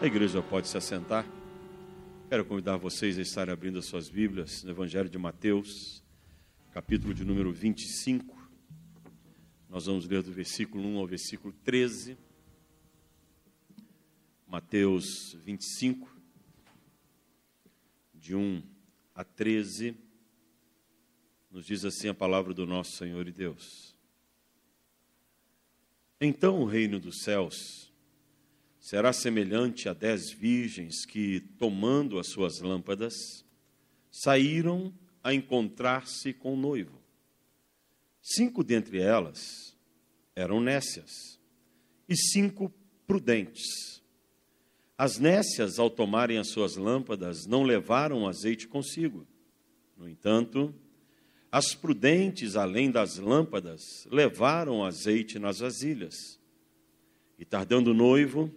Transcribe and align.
A 0.00 0.06
igreja 0.06 0.40
pode 0.40 0.68
se 0.68 0.76
assentar. 0.76 1.26
Quero 2.28 2.44
convidar 2.44 2.76
vocês 2.76 3.18
a 3.18 3.22
estarem 3.22 3.52
abrindo 3.52 3.80
as 3.80 3.86
suas 3.86 4.08
Bíblias 4.08 4.62
no 4.62 4.70
Evangelho 4.70 5.10
de 5.10 5.18
Mateus, 5.18 6.04
capítulo 6.70 7.12
de 7.12 7.24
número 7.24 7.52
25. 7.52 8.48
Nós 9.68 9.86
vamos 9.86 10.06
ler 10.06 10.22
do 10.22 10.30
versículo 10.30 10.86
1 10.86 10.98
ao 10.98 11.06
versículo 11.06 11.52
13. 11.64 12.16
Mateus 14.46 15.36
25, 15.44 16.08
de 18.14 18.36
1 18.36 18.62
a 19.16 19.24
13. 19.24 19.96
Nos 21.50 21.66
diz 21.66 21.84
assim 21.84 22.06
a 22.06 22.14
palavra 22.14 22.54
do 22.54 22.64
nosso 22.64 22.92
Senhor 22.92 23.26
e 23.26 23.32
Deus. 23.32 23.96
Então 26.20 26.60
o 26.60 26.66
reino 26.66 27.00
dos 27.00 27.22
céus 27.22 27.87
será 28.88 29.12
semelhante 29.12 29.86
a 29.86 29.92
dez 29.92 30.30
virgens 30.32 31.04
que, 31.04 31.40
tomando 31.58 32.18
as 32.18 32.28
suas 32.28 32.60
lâmpadas, 32.60 33.44
saíram 34.10 34.94
a 35.22 35.34
encontrar-se 35.34 36.32
com 36.32 36.54
o 36.54 36.56
noivo. 36.56 36.98
Cinco 38.22 38.64
dentre 38.64 38.98
elas 38.98 39.76
eram 40.34 40.58
nécias 40.58 41.38
e 42.08 42.16
cinco 42.16 42.72
prudentes. 43.06 44.02
As 44.96 45.18
nécias, 45.18 45.78
ao 45.78 45.90
tomarem 45.90 46.38
as 46.38 46.48
suas 46.48 46.76
lâmpadas, 46.76 47.44
não 47.44 47.64
levaram 47.64 48.26
azeite 48.26 48.66
consigo. 48.66 49.26
No 49.98 50.08
entanto, 50.08 50.74
as 51.52 51.74
prudentes, 51.74 52.56
além 52.56 52.90
das 52.90 53.18
lâmpadas, 53.18 53.82
levaram 54.10 54.82
azeite 54.82 55.38
nas 55.38 55.58
vasilhas. 55.58 56.40
E 57.38 57.44
tardando 57.44 57.90
o 57.90 57.94
noivo, 57.94 58.50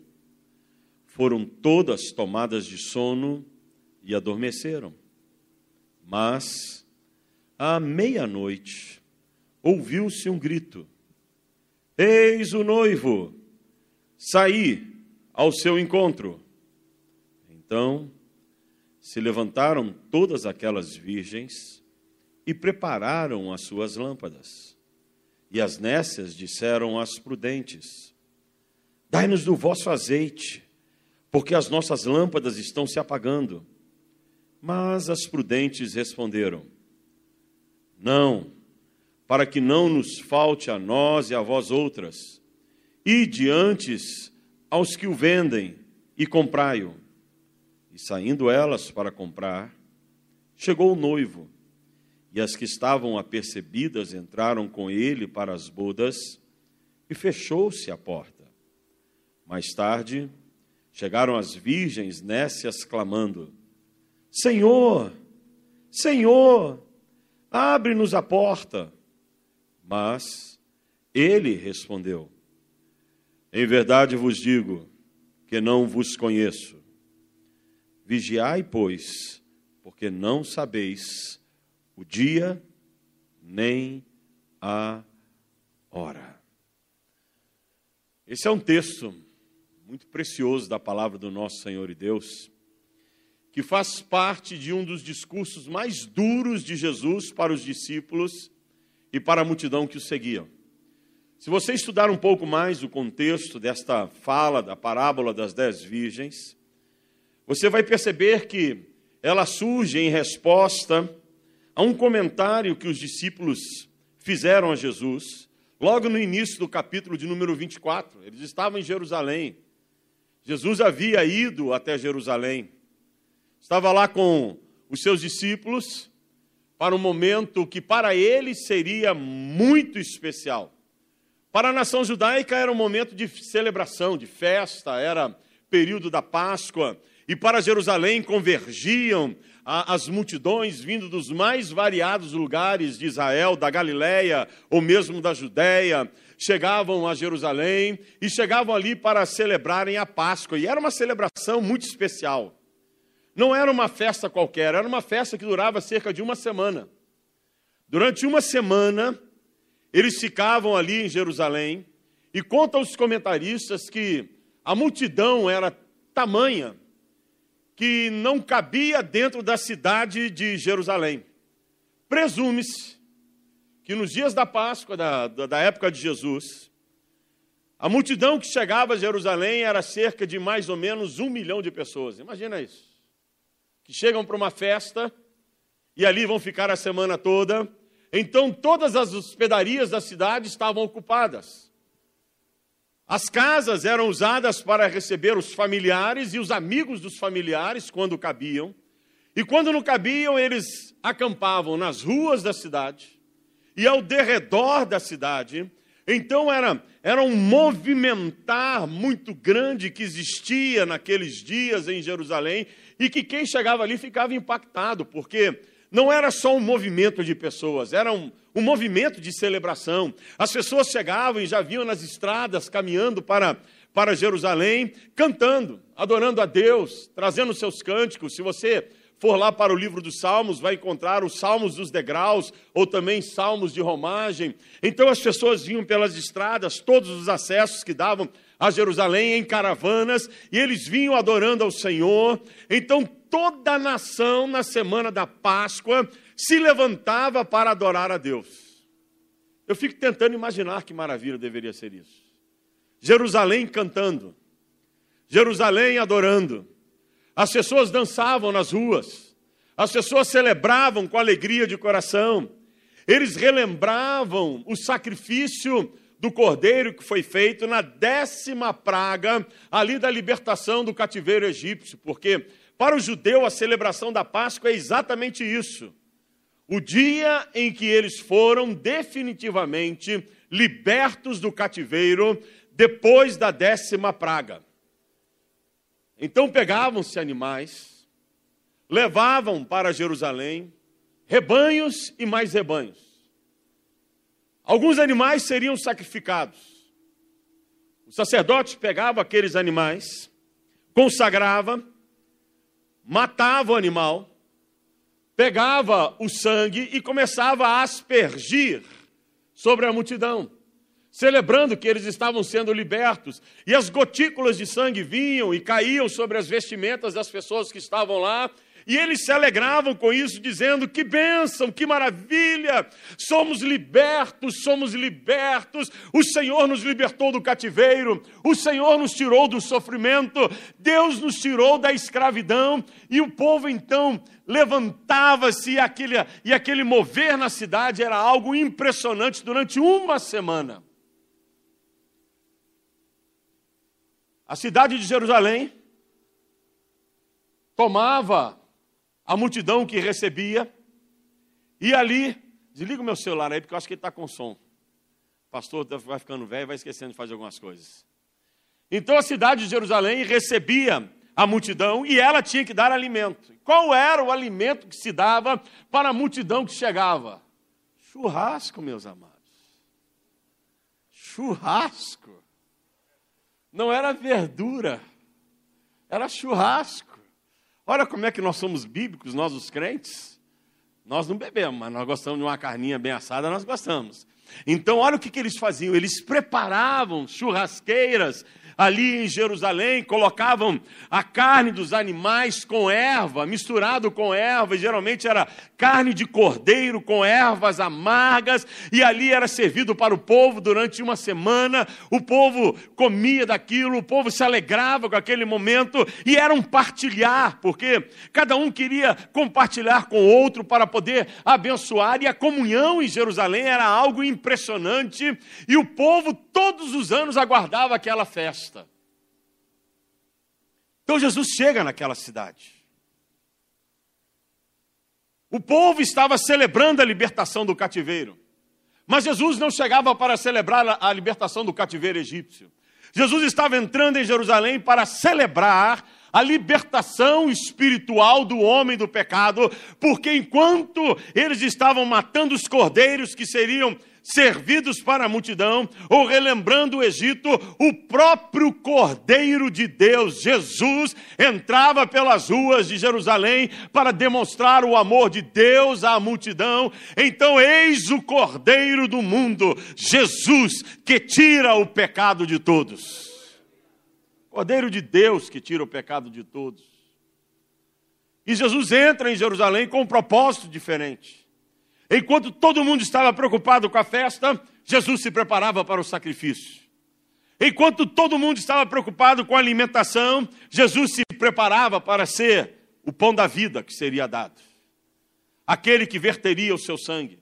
foram 1.21 1.45
todas 1.45 2.11
tomadas 2.11 2.65
de 2.65 2.79
sono 2.79 3.45
e 4.01 4.15
adormeceram. 4.15 4.91
Mas, 6.03 6.83
à 7.59 7.79
meia-noite, 7.79 8.99
ouviu-se 9.61 10.27
um 10.31 10.39
grito: 10.39 10.87
Eis 11.95 12.53
o 12.53 12.63
noivo, 12.63 13.35
saí 14.17 14.97
ao 15.31 15.51
seu 15.51 15.77
encontro. 15.77 16.43
Então 17.47 18.11
se 18.99 19.21
levantaram 19.21 19.93
todas 20.09 20.47
aquelas 20.47 20.95
virgens 20.95 21.83
e 22.47 22.51
prepararam 22.51 23.53
as 23.53 23.61
suas 23.61 23.95
lâmpadas. 23.95 24.75
E 25.51 25.61
as 25.61 25.77
nécias 25.77 26.35
disseram 26.35 26.99
às 26.99 27.19
prudentes: 27.19 28.11
Dai-nos 29.07 29.43
do 29.43 29.55
vosso 29.55 29.87
azeite 29.91 30.70
porque 31.31 31.55
as 31.55 31.69
nossas 31.69 32.03
lâmpadas 32.03 32.57
estão 32.57 32.85
se 32.85 32.99
apagando. 32.99 33.65
Mas 34.61 35.09
as 35.09 35.25
prudentes 35.25 35.95
responderam: 35.95 36.65
Não, 37.97 38.51
para 39.25 39.45
que 39.45 39.61
não 39.61 39.87
nos 39.87 40.19
falte 40.19 40.69
a 40.69 40.77
nós 40.77 41.31
e 41.31 41.35
a 41.35 41.41
vós 41.41 41.71
outras, 41.71 42.17
e 43.05 43.25
diante 43.25 43.95
aos 44.69 44.95
que 44.95 45.07
o 45.07 45.13
vendem 45.13 45.79
e 46.17 46.27
comprai-o. 46.27 46.93
E 47.93 47.99
saindo 47.99 48.49
elas 48.49 48.91
para 48.91 49.11
comprar, 49.11 49.75
chegou 50.55 50.93
o 50.93 50.95
noivo, 50.95 51.49
e 52.33 52.39
as 52.39 52.55
que 52.55 52.65
estavam 52.65 53.17
apercebidas 53.17 54.13
entraram 54.13 54.67
com 54.67 54.91
ele 54.91 55.27
para 55.27 55.53
as 55.53 55.69
bodas, 55.69 56.15
e 57.09 57.15
fechou-se 57.15 57.89
a 57.89 57.97
porta. 57.97 58.47
Mais 59.45 59.73
tarde, 59.73 60.29
Chegaram 60.91 61.35
as 61.35 61.53
virgens 61.53 62.21
nécias 62.21 62.83
clamando: 62.83 63.53
Senhor, 64.31 65.13
Senhor, 65.89 66.85
abre-nos 67.49 68.13
a 68.13 68.21
porta. 68.21 68.93
Mas 69.83 70.59
ele 71.13 71.55
respondeu: 71.55 72.31
Em 73.51 73.65
verdade 73.65 74.15
vos 74.15 74.37
digo 74.37 74.89
que 75.47 75.59
não 75.59 75.87
vos 75.87 76.15
conheço. 76.15 76.81
Vigiai, 78.05 78.63
pois, 78.63 79.41
porque 79.83 80.09
não 80.09 80.43
sabeis 80.43 81.39
o 81.95 82.03
dia 82.03 82.61
nem 83.41 84.05
a 84.61 85.03
hora. 85.89 86.41
Esse 88.25 88.47
é 88.47 88.51
um 88.51 88.59
texto 88.59 89.13
muito 89.91 90.07
precioso 90.07 90.69
da 90.69 90.79
palavra 90.79 91.17
do 91.17 91.29
nosso 91.29 91.57
Senhor 91.57 91.89
e 91.89 91.93
Deus, 91.93 92.49
que 93.51 93.61
faz 93.61 93.99
parte 93.99 94.57
de 94.57 94.71
um 94.71 94.85
dos 94.85 95.03
discursos 95.03 95.67
mais 95.67 96.05
duros 96.05 96.63
de 96.63 96.77
Jesus 96.77 97.29
para 97.29 97.51
os 97.51 97.61
discípulos 97.61 98.49
e 99.11 99.19
para 99.19 99.41
a 99.41 99.43
multidão 99.43 99.85
que 99.85 99.97
o 99.97 99.99
seguiam. 99.99 100.47
Se 101.37 101.49
você 101.49 101.73
estudar 101.73 102.09
um 102.09 102.15
pouco 102.15 102.45
mais 102.45 102.81
o 102.83 102.87
contexto 102.87 103.59
desta 103.59 104.07
fala, 104.07 104.63
da 104.63 104.77
parábola 104.77 105.33
das 105.33 105.53
dez 105.53 105.83
virgens, 105.83 106.55
você 107.45 107.69
vai 107.69 107.83
perceber 107.83 108.47
que 108.47 108.85
ela 109.21 109.45
surge 109.45 109.99
em 109.99 110.09
resposta 110.09 111.13
a 111.75 111.81
um 111.81 111.93
comentário 111.93 112.77
que 112.77 112.87
os 112.87 112.97
discípulos 112.97 113.59
fizeram 114.19 114.71
a 114.71 114.75
Jesus, 114.77 115.49
logo 115.81 116.07
no 116.07 116.17
início 116.17 116.57
do 116.59 116.69
capítulo 116.69 117.17
de 117.17 117.27
número 117.27 117.53
24. 117.53 118.23
Eles 118.23 118.39
estavam 118.39 118.79
em 118.79 118.83
Jerusalém 118.83 119.57
Jesus 120.43 120.81
havia 120.81 121.23
ido 121.23 121.71
até 121.73 121.97
Jerusalém, 121.97 122.71
estava 123.59 123.91
lá 123.91 124.07
com 124.07 124.57
os 124.89 125.01
seus 125.01 125.21
discípulos 125.21 126.11
para 126.77 126.95
um 126.95 126.97
momento 126.97 127.67
que 127.67 127.79
para 127.79 128.15
eles 128.15 128.65
seria 128.65 129.13
muito 129.13 129.99
especial. 129.99 130.73
Para 131.51 131.69
a 131.69 131.73
nação 131.73 132.03
judaica 132.03 132.55
era 132.55 132.71
um 132.71 132.75
momento 132.75 133.13
de 133.13 133.27
celebração, 133.27 134.17
de 134.17 134.25
festa, 134.25 134.99
era 134.99 135.37
período 135.69 136.09
da 136.09 136.21
Páscoa, 136.21 136.99
e 137.27 137.35
para 137.35 137.61
Jerusalém 137.61 138.23
convergiam 138.23 139.35
as 139.63 140.07
multidões 140.07 140.81
vindo 140.81 141.07
dos 141.07 141.29
mais 141.29 141.69
variados 141.69 142.33
lugares 142.33 142.97
de 142.97 143.05
Israel, 143.05 143.55
da 143.55 143.69
Galiléia 143.69 144.47
ou 144.69 144.81
mesmo 144.81 145.21
da 145.21 145.33
Judéia, 145.33 146.11
chegavam 146.41 147.07
a 147.07 147.13
Jerusalém 147.13 147.99
e 148.19 148.27
chegavam 148.27 148.73
ali 148.73 148.95
para 148.95 149.25
celebrarem 149.25 149.97
a 149.97 150.05
Páscoa. 150.05 150.57
E 150.57 150.65
era 150.65 150.79
uma 150.79 150.89
celebração 150.89 151.61
muito 151.61 151.85
especial. 151.85 152.59
Não 153.35 153.55
era 153.55 153.71
uma 153.71 153.87
festa 153.87 154.29
qualquer, 154.29 154.73
era 154.73 154.87
uma 154.87 155.01
festa 155.01 155.37
que 155.37 155.45
durava 155.45 155.79
cerca 155.79 156.11
de 156.11 156.21
uma 156.21 156.35
semana. 156.35 156.89
Durante 157.87 158.25
uma 158.25 158.41
semana, 158.41 159.17
eles 159.93 160.19
ficavam 160.19 160.75
ali 160.75 161.05
em 161.05 161.09
Jerusalém 161.09 161.85
e 162.33 162.41
contam 162.41 162.81
os 162.81 162.95
comentaristas 162.95 163.89
que 163.89 164.29
a 164.65 164.73
multidão 164.73 165.49
era 165.49 165.77
tamanha 166.13 166.75
que 167.75 168.09
não 168.11 168.39
cabia 168.39 169.01
dentro 169.01 169.41
da 169.41 169.57
cidade 169.57 170.29
de 170.29 170.57
Jerusalém. 170.57 171.25
Presume-se 172.07 173.00
que 173.91 173.95
nos 173.95 174.13
dias 174.13 174.33
da 174.33 174.45
Páscoa, 174.45 174.95
da, 174.95 175.27
da, 175.27 175.59
época 175.59 175.91
de 175.91 175.99
Jesus, 175.99 176.71
a 177.77 177.89
multidão 177.89 178.39
que 178.39 178.47
chegava 178.47 178.93
a 178.93 178.97
Jerusalém 178.97 179.63
era 179.63 179.81
cerca 179.81 180.25
de 180.25 180.39
mais 180.39 180.69
ou 180.69 180.77
menos 180.77 181.19
um 181.19 181.29
milhão 181.29 181.61
de 181.61 181.69
pessoas. 181.69 182.17
Imagina 182.17 182.61
isso. 182.61 182.89
Que 183.83 183.91
chegam 183.91 184.23
para 184.23 184.37
uma 184.37 184.49
festa 184.49 185.13
e 185.93 186.05
ali 186.05 186.25
vão 186.25 186.39
ficar 186.39 186.71
a 186.71 186.77
semana 186.77 187.17
toda. 187.17 187.67
Então 188.13 188.49
todas 188.49 188.95
as 188.95 189.13
hospedarias 189.13 189.89
da 189.89 189.99
cidade 189.99 190.47
estavam 190.47 190.83
ocupadas. 190.83 191.69
As 193.05 193.27
casas 193.27 193.83
eram 193.83 194.07
usadas 194.07 194.61
para 194.61 194.87
receber 194.87 195.37
os 195.37 195.53
familiares 195.53 196.33
e 196.33 196.39
os 196.39 196.49
amigos 196.49 197.01
dos 197.01 197.17
familiares 197.17 197.91
quando 197.91 198.17
cabiam. 198.17 198.73
E 199.35 199.43
quando 199.43 199.73
não 199.73 199.81
cabiam, 199.81 200.39
eles 200.39 200.95
acampavam 201.03 201.75
nas 201.75 202.01
ruas 202.01 202.41
da 202.41 202.53
cidade 202.53 203.19
e 203.75 203.87
ao 203.87 204.01
derredor 204.01 204.85
da 204.85 204.99
cidade. 204.99 205.69
Então 206.07 206.51
era, 206.51 206.83
era 207.03 207.21
um 207.21 207.35
movimentar 207.35 208.87
muito 208.87 209.33
grande 209.33 209.89
que 209.89 210.03
existia 210.03 210.85
naqueles 210.85 211.43
dias 211.43 211.87
em 211.87 212.01
Jerusalém 212.01 212.67
e 212.99 213.09
que 213.09 213.23
quem 213.23 213.45
chegava 213.45 213.83
ali 213.83 213.97
ficava 213.97 214.33
impactado, 214.33 215.05
porque 215.05 215.61
não 215.91 216.11
era 216.11 216.31
só 216.31 216.55
um 216.55 216.59
movimento 216.59 217.23
de 217.23 217.35
pessoas, 217.35 217.93
era 217.93 218.11
um, 218.11 218.31
um 218.55 218.61
movimento 218.61 219.19
de 219.19 219.31
celebração. 219.37 220.13
As 220.37 220.51
pessoas 220.51 220.87
chegavam 220.87 221.41
e 221.41 221.45
já 221.45 221.61
vinham 221.61 221.83
nas 221.85 222.01
estradas 222.01 222.69
caminhando 222.69 223.21
para, 223.21 223.57
para 223.93 224.15
Jerusalém, 224.15 224.93
cantando, 225.15 225.81
adorando 225.95 226.41
a 226.41 226.45
Deus, 226.45 227.09
trazendo 227.13 227.53
seus 227.53 227.81
cânticos. 227.81 228.35
Se 228.35 228.41
você 228.41 228.87
for 229.21 229.35
lá 229.35 229.51
para 229.51 229.71
o 229.71 229.75
livro 229.75 230.01
dos 230.01 230.19
Salmos, 230.19 230.59
vai 230.59 230.73
encontrar 230.73 231.23
os 231.23 231.37
Salmos 231.37 231.75
dos 231.75 231.91
degraus, 231.91 232.51
ou 232.73 232.87
também 232.87 233.21
Salmos 233.21 233.71
de 233.71 233.79
romagem. 233.79 234.55
Então 234.81 235.07
as 235.07 235.19
pessoas 235.19 235.63
vinham 235.63 235.85
pelas 235.85 236.17
estradas, 236.17 236.79
todos 236.79 237.07
os 237.07 237.29
acessos 237.29 237.83
que 237.83 237.93
davam 237.93 238.27
a 238.59 238.71
Jerusalém 238.71 239.33
em 239.33 239.43
caravanas 239.43 240.27
e 240.51 240.57
eles 240.57 240.87
vinham 240.87 241.15
adorando 241.15 241.63
ao 241.63 241.69
Senhor. 241.69 242.41
Então 242.67 243.05
toda 243.05 243.73
a 243.73 243.79
nação, 243.79 244.47
na 244.47 244.63
semana 244.63 245.11
da 245.11 245.27
Páscoa, 245.27 246.09
se 246.35 246.57
levantava 246.57 247.45
para 247.45 247.69
adorar 247.69 248.11
a 248.11 248.17
Deus. 248.17 248.47
Eu 249.67 249.75
fico 249.75 249.99
tentando 249.99 250.33
imaginar 250.33 250.81
que 250.81 250.95
maravilha 250.95 251.37
deveria 251.37 251.73
ser 251.73 251.93
isso. 251.93 252.23
Jerusalém 252.99 253.67
cantando, 253.67 254.35
Jerusalém 255.27 255.99
adorando, 255.99 256.67
as 257.35 257.51
pessoas 257.51 257.91
dançavam 257.91 258.51
nas 258.51 258.71
ruas, 258.71 259.35
as 259.75 259.91
pessoas 259.91 260.27
celebravam 260.27 261.07
com 261.07 261.17
alegria 261.17 261.65
de 261.65 261.77
coração, 261.77 262.51
eles 263.07 263.35
relembravam 263.35 264.63
o 264.65 264.75
sacrifício 264.75 265.91
do 266.19 266.31
cordeiro 266.31 266.93
que 266.93 267.03
foi 267.03 267.23
feito 267.23 267.65
na 267.65 267.81
décima 267.81 268.73
praga 268.73 269.45
ali 269.71 269.97
da 269.97 270.09
libertação 270.09 270.83
do 270.83 270.93
cativeiro 270.93 271.45
egípcio, 271.45 271.97
porque 271.97 272.45
para 272.77 272.95
o 272.95 272.99
judeu 272.99 273.45
a 273.45 273.49
celebração 273.49 274.13
da 274.13 274.23
Páscoa 274.23 274.69
é 274.69 274.73
exatamente 274.73 275.43
isso. 275.43 275.93
O 276.67 276.79
dia 276.79 277.47
em 277.53 277.71
que 277.73 277.85
eles 277.85 278.19
foram 278.19 278.73
definitivamente 278.73 280.25
libertos 280.49 281.39
do 281.39 281.51
cativeiro 281.51 282.41
depois 282.71 283.35
da 283.35 283.51
décima 283.51 284.13
praga. 284.13 284.61
Então 286.23 286.47
pegavam-se 286.47 287.19
animais, 287.19 288.07
levavam 288.87 289.65
para 289.65 289.91
Jerusalém 289.91 290.71
rebanhos 291.25 292.13
e 292.19 292.27
mais 292.27 292.53
rebanhos. 292.53 292.99
Alguns 294.63 294.99
animais 294.99 295.41
seriam 295.41 295.75
sacrificados. 295.75 296.59
O 298.05 298.11
sacerdote 298.11 298.77
pegava 298.77 299.19
aqueles 299.19 299.55
animais, 299.55 300.29
consagrava, 300.93 301.83
matava 303.03 303.71
o 303.71 303.75
animal, 303.75 304.29
pegava 305.35 306.15
o 306.19 306.29
sangue 306.29 306.87
e 306.93 307.01
começava 307.01 307.65
a 307.65 307.81
aspergir 307.81 308.83
sobre 309.55 309.87
a 309.87 309.93
multidão 309.93 310.51
celebrando 311.11 311.75
que 311.75 311.87
eles 311.87 312.05
estavam 312.05 312.41
sendo 312.41 312.71
libertos, 312.71 313.41
e 313.67 313.75
as 313.75 313.89
gotículas 313.89 314.57
de 314.57 314.65
sangue 314.65 315.03
vinham 315.03 315.53
e 315.53 315.59
caíam 315.59 316.07
sobre 316.07 316.37
as 316.37 316.47
vestimentas 316.47 317.13
das 317.13 317.29
pessoas 317.29 317.71
que 317.71 317.77
estavam 317.77 318.17
lá, 318.17 318.49
e 318.87 318.97
eles 318.97 319.25
se 319.25 319.31
alegravam 319.31 319.93
com 319.93 320.11
isso, 320.11 320.39
dizendo: 320.39 320.87
Que 320.87 321.03
bênção, 321.03 321.71
que 321.71 321.85
maravilha, 321.85 322.87
somos 323.17 323.61
libertos, 323.61 324.63
somos 324.63 324.93
libertos. 324.93 325.91
O 326.11 326.23
Senhor 326.23 326.67
nos 326.67 326.81
libertou 326.81 327.31
do 327.31 327.41
cativeiro, 327.41 328.23
o 328.43 328.55
Senhor 328.55 328.97
nos 328.97 329.11
tirou 329.11 329.47
do 329.47 329.61
sofrimento, 329.61 330.39
Deus 330.79 331.19
nos 331.19 331.35
tirou 331.35 331.77
da 331.77 331.91
escravidão. 331.91 332.83
E 333.09 333.21
o 333.21 333.29
povo 333.29 333.69
então 333.69 334.23
levantava-se, 334.47 335.73
e 335.73 335.79
aquele, 335.79 336.15
e 336.43 336.53
aquele 336.53 336.83
mover 336.83 337.37
na 337.37 337.49
cidade 337.49 338.01
era 338.01 338.15
algo 338.15 338.55
impressionante 338.55 339.45
durante 339.45 339.79
uma 339.79 340.17
semana. 340.17 340.83
A 344.51 344.55
cidade 344.57 344.97
de 344.97 345.05
Jerusalém 345.05 345.73
tomava 347.73 348.59
a 349.25 349.37
multidão 349.37 349.85
que 349.85 349.97
recebia, 349.97 350.69
e 351.79 351.93
ali, 351.93 352.35
desliga 352.73 353.01
o 353.01 353.05
meu 353.05 353.15
celular 353.15 353.53
aí, 353.53 353.61
porque 353.61 353.73
eu 353.73 353.77
acho 353.77 353.87
que 353.87 353.93
ele 353.93 353.99
está 353.99 354.11
com 354.11 354.27
som. 354.27 354.51
O 354.51 355.51
pastor 355.51 355.87
vai 355.99 356.19
ficando 356.19 356.45
velho, 356.45 356.67
vai 356.67 356.75
esquecendo 356.75 357.11
de 357.11 357.15
fazer 357.15 357.31
algumas 357.31 357.57
coisas. 357.59 358.05
Então 358.91 359.17
a 359.17 359.21
cidade 359.21 359.63
de 359.63 359.69
Jerusalém 359.69 360.25
recebia 360.25 361.09
a 361.33 361.47
multidão 361.47 362.05
e 362.05 362.19
ela 362.19 362.43
tinha 362.43 362.65
que 362.65 362.73
dar 362.73 362.91
alimento. 362.91 363.57
Qual 363.63 363.93
era 363.93 364.21
o 364.21 364.33
alimento 364.33 364.85
que 364.85 364.97
se 364.97 365.13
dava 365.13 365.63
para 365.89 366.09
a 366.09 366.13
multidão 366.13 366.65
que 366.65 366.73
chegava? 366.73 367.41
Churrasco, 368.11 368.81
meus 368.81 369.05
amados. 369.05 369.31
Churrasco. 371.09 372.40
Não 373.71 373.91
era 373.91 374.11
verdura, 374.11 375.01
era 376.09 376.27
churrasco. 376.27 377.19
Olha 377.85 378.05
como 378.05 378.25
é 378.25 378.31
que 378.31 378.41
nós 378.41 378.57
somos 378.57 378.85
bíblicos, 378.85 379.33
nós 379.33 379.53
os 379.53 379.69
crentes. 379.69 380.39
Nós 381.05 381.27
não 381.27 381.37
bebemos, 381.37 381.79
mas 381.79 381.91
nós 381.91 382.05
gostamos 382.05 382.39
de 382.39 382.45
uma 382.45 382.57
carninha 382.57 382.99
bem 382.99 383.11
assada, 383.11 383.49
nós 383.49 383.63
gostamos. 383.63 384.27
Então, 384.67 384.97
olha 384.97 385.15
o 385.15 385.19
que, 385.19 385.29
que 385.29 385.39
eles 385.39 385.57
faziam: 385.57 385.95
eles 385.95 386.21
preparavam 386.23 387.27
churrasqueiras 387.27 388.45
ali 388.81 389.25
em 389.25 389.27
Jerusalém, 389.27 390.03
colocavam 390.03 390.81
a 391.07 391.21
carne 391.21 391.71
dos 391.71 391.93
animais 391.93 392.65
com 392.65 392.89
erva, 392.89 393.45
misturado 393.45 394.09
com 394.09 394.33
erva, 394.33 394.75
e 394.75 394.79
geralmente 394.79 395.27
era 395.27 395.47
carne 395.77 396.15
de 396.15 396.25
cordeiro 396.25 396.99
com 396.99 397.23
ervas 397.23 397.79
amargas, 397.79 398.65
e 398.91 399.03
ali 399.03 399.31
era 399.31 399.47
servido 399.47 399.93
para 399.93 400.15
o 400.15 400.17
povo 400.17 400.59
durante 400.59 401.03
uma 401.03 401.15
semana. 401.15 401.87
O 402.09 402.19
povo 402.19 402.75
comia 402.95 403.45
daquilo, 403.45 403.99
o 403.99 404.03
povo 404.03 404.31
se 404.31 404.43
alegrava 404.43 405.07
com 405.07 405.15
aquele 405.15 405.45
momento, 405.45 406.03
e 406.25 406.35
era 406.35 406.51
um 406.51 406.63
partilhar, 406.63 407.59
porque 407.61 408.09
cada 408.33 408.55
um 408.55 408.71
queria 408.71 409.15
compartilhar 409.31 410.07
com 410.07 410.19
o 410.19 410.27
outro 410.27 410.63
para 410.63 410.87
poder 410.87 411.27
abençoar, 411.45 412.23
e 412.23 412.25
a 412.25 412.33
comunhão 412.33 412.99
em 412.99 413.07
Jerusalém 413.07 413.61
era 413.61 413.85
algo 413.85 414.23
impressionante, 414.23 415.37
e 415.67 415.77
o 415.77 415.85
povo 415.85 416.33
todos 416.33 416.95
os 416.95 417.11
anos 417.11 417.37
aguardava 417.37 417.93
aquela 417.93 418.25
festa. 418.25 418.70
Então 421.11 421.19
Jesus 421.19 421.49
chega 421.49 421.83
naquela 421.83 422.15
cidade. 422.15 422.71
O 425.49 425.59
povo 425.59 426.01
estava 426.01 426.37
celebrando 426.37 427.01
a 427.01 427.05
libertação 427.05 427.65
do 427.65 427.75
cativeiro. 427.75 428.39
Mas 429.05 429.25
Jesus 429.25 429.57
não 429.57 429.69
chegava 429.69 430.15
para 430.15 430.37
celebrar 430.37 430.97
a 431.01 431.11
libertação 431.11 431.65
do 431.65 431.73
cativeiro 431.73 432.17
egípcio. 432.17 432.71
Jesus 433.13 433.43
estava 433.43 433.75
entrando 433.75 434.19
em 434.19 434.23
Jerusalém 434.23 434.79
para 434.79 435.05
celebrar 435.05 436.09
a 436.31 436.41
libertação 436.41 437.51
espiritual 437.51 438.45
do 438.45 438.59
homem 438.59 438.95
do 438.97 439.05
pecado, 439.05 439.69
porque 439.99 440.31
enquanto 440.31 441.19
eles 441.35 441.61
estavam 441.61 442.05
matando 442.05 442.55
os 442.55 442.69
cordeiros 442.69 443.35
que 443.35 443.45
seriam 443.45 443.97
servidos 444.23 445.01
para 445.01 445.25
a 445.25 445.29
multidão, 445.29 445.89
ou 446.09 446.25
relembrando 446.25 446.97
o 446.97 447.03
Egito, 447.03 447.49
o 447.79 447.93
próprio 447.93 448.71
Cordeiro 448.73 449.71
de 449.71 449.87
Deus, 449.87 450.41
Jesus, 450.41 451.15
entrava 451.37 452.05
pelas 452.05 452.49
ruas 452.49 452.87
de 452.87 452.97
Jerusalém 452.97 453.69
para 453.91 454.11
demonstrar 454.11 454.85
o 454.85 454.95
amor 454.95 455.29
de 455.29 455.41
Deus 455.41 456.03
à 456.03 456.19
multidão. 456.19 456.91
Então, 457.17 457.59
eis 457.59 458.09
o 458.09 458.21
Cordeiro 458.21 459.07
do 459.07 459.21
mundo, 459.21 459.75
Jesus, 459.95 460.81
que 461.03 461.19
tira 461.19 461.73
o 461.75 461.85
pecado 461.85 462.45
de 462.45 462.59
todos. 462.59 463.31
Cordeiro 464.49 464.91
de 464.91 465.01
Deus 465.01 465.49
que 465.49 465.61
tira 465.61 465.81
o 465.81 465.87
pecado 465.87 466.29
de 466.29 466.43
todos. 466.43 466.83
E 468.45 468.53
Jesus 468.53 468.91
entra 468.91 469.31
em 469.31 469.35
Jerusalém 469.35 469.87
com 469.87 470.01
um 470.01 470.05
propósito 470.05 470.67
diferente. 470.67 471.40
Enquanto 472.11 472.51
todo 472.51 472.83
mundo 472.83 473.01
estava 473.01 473.31
preocupado 473.31 473.89
com 473.89 473.97
a 473.97 474.03
festa, 474.03 474.61
Jesus 474.83 475.21
se 475.21 475.31
preparava 475.31 475.85
para 475.85 476.01
o 476.01 476.03
sacrifício. 476.03 476.81
Enquanto 477.57 478.05
todo 478.05 478.37
mundo 478.37 478.57
estava 478.57 478.85
preocupado 478.85 479.45
com 479.45 479.55
a 479.55 479.59
alimentação, 479.59 480.49
Jesus 480.69 481.13
se 481.13 481.21
preparava 481.39 482.01
para 482.01 482.25
ser 482.25 482.73
o 483.05 483.13
pão 483.13 483.33
da 483.33 483.47
vida 483.47 483.81
que 483.81 483.93
seria 483.93 484.27
dado. 484.27 484.59
Aquele 485.65 486.05
que 486.05 486.19
verteria 486.19 486.75
o 486.75 486.77
seu 486.77 486.97
sangue, 486.97 487.39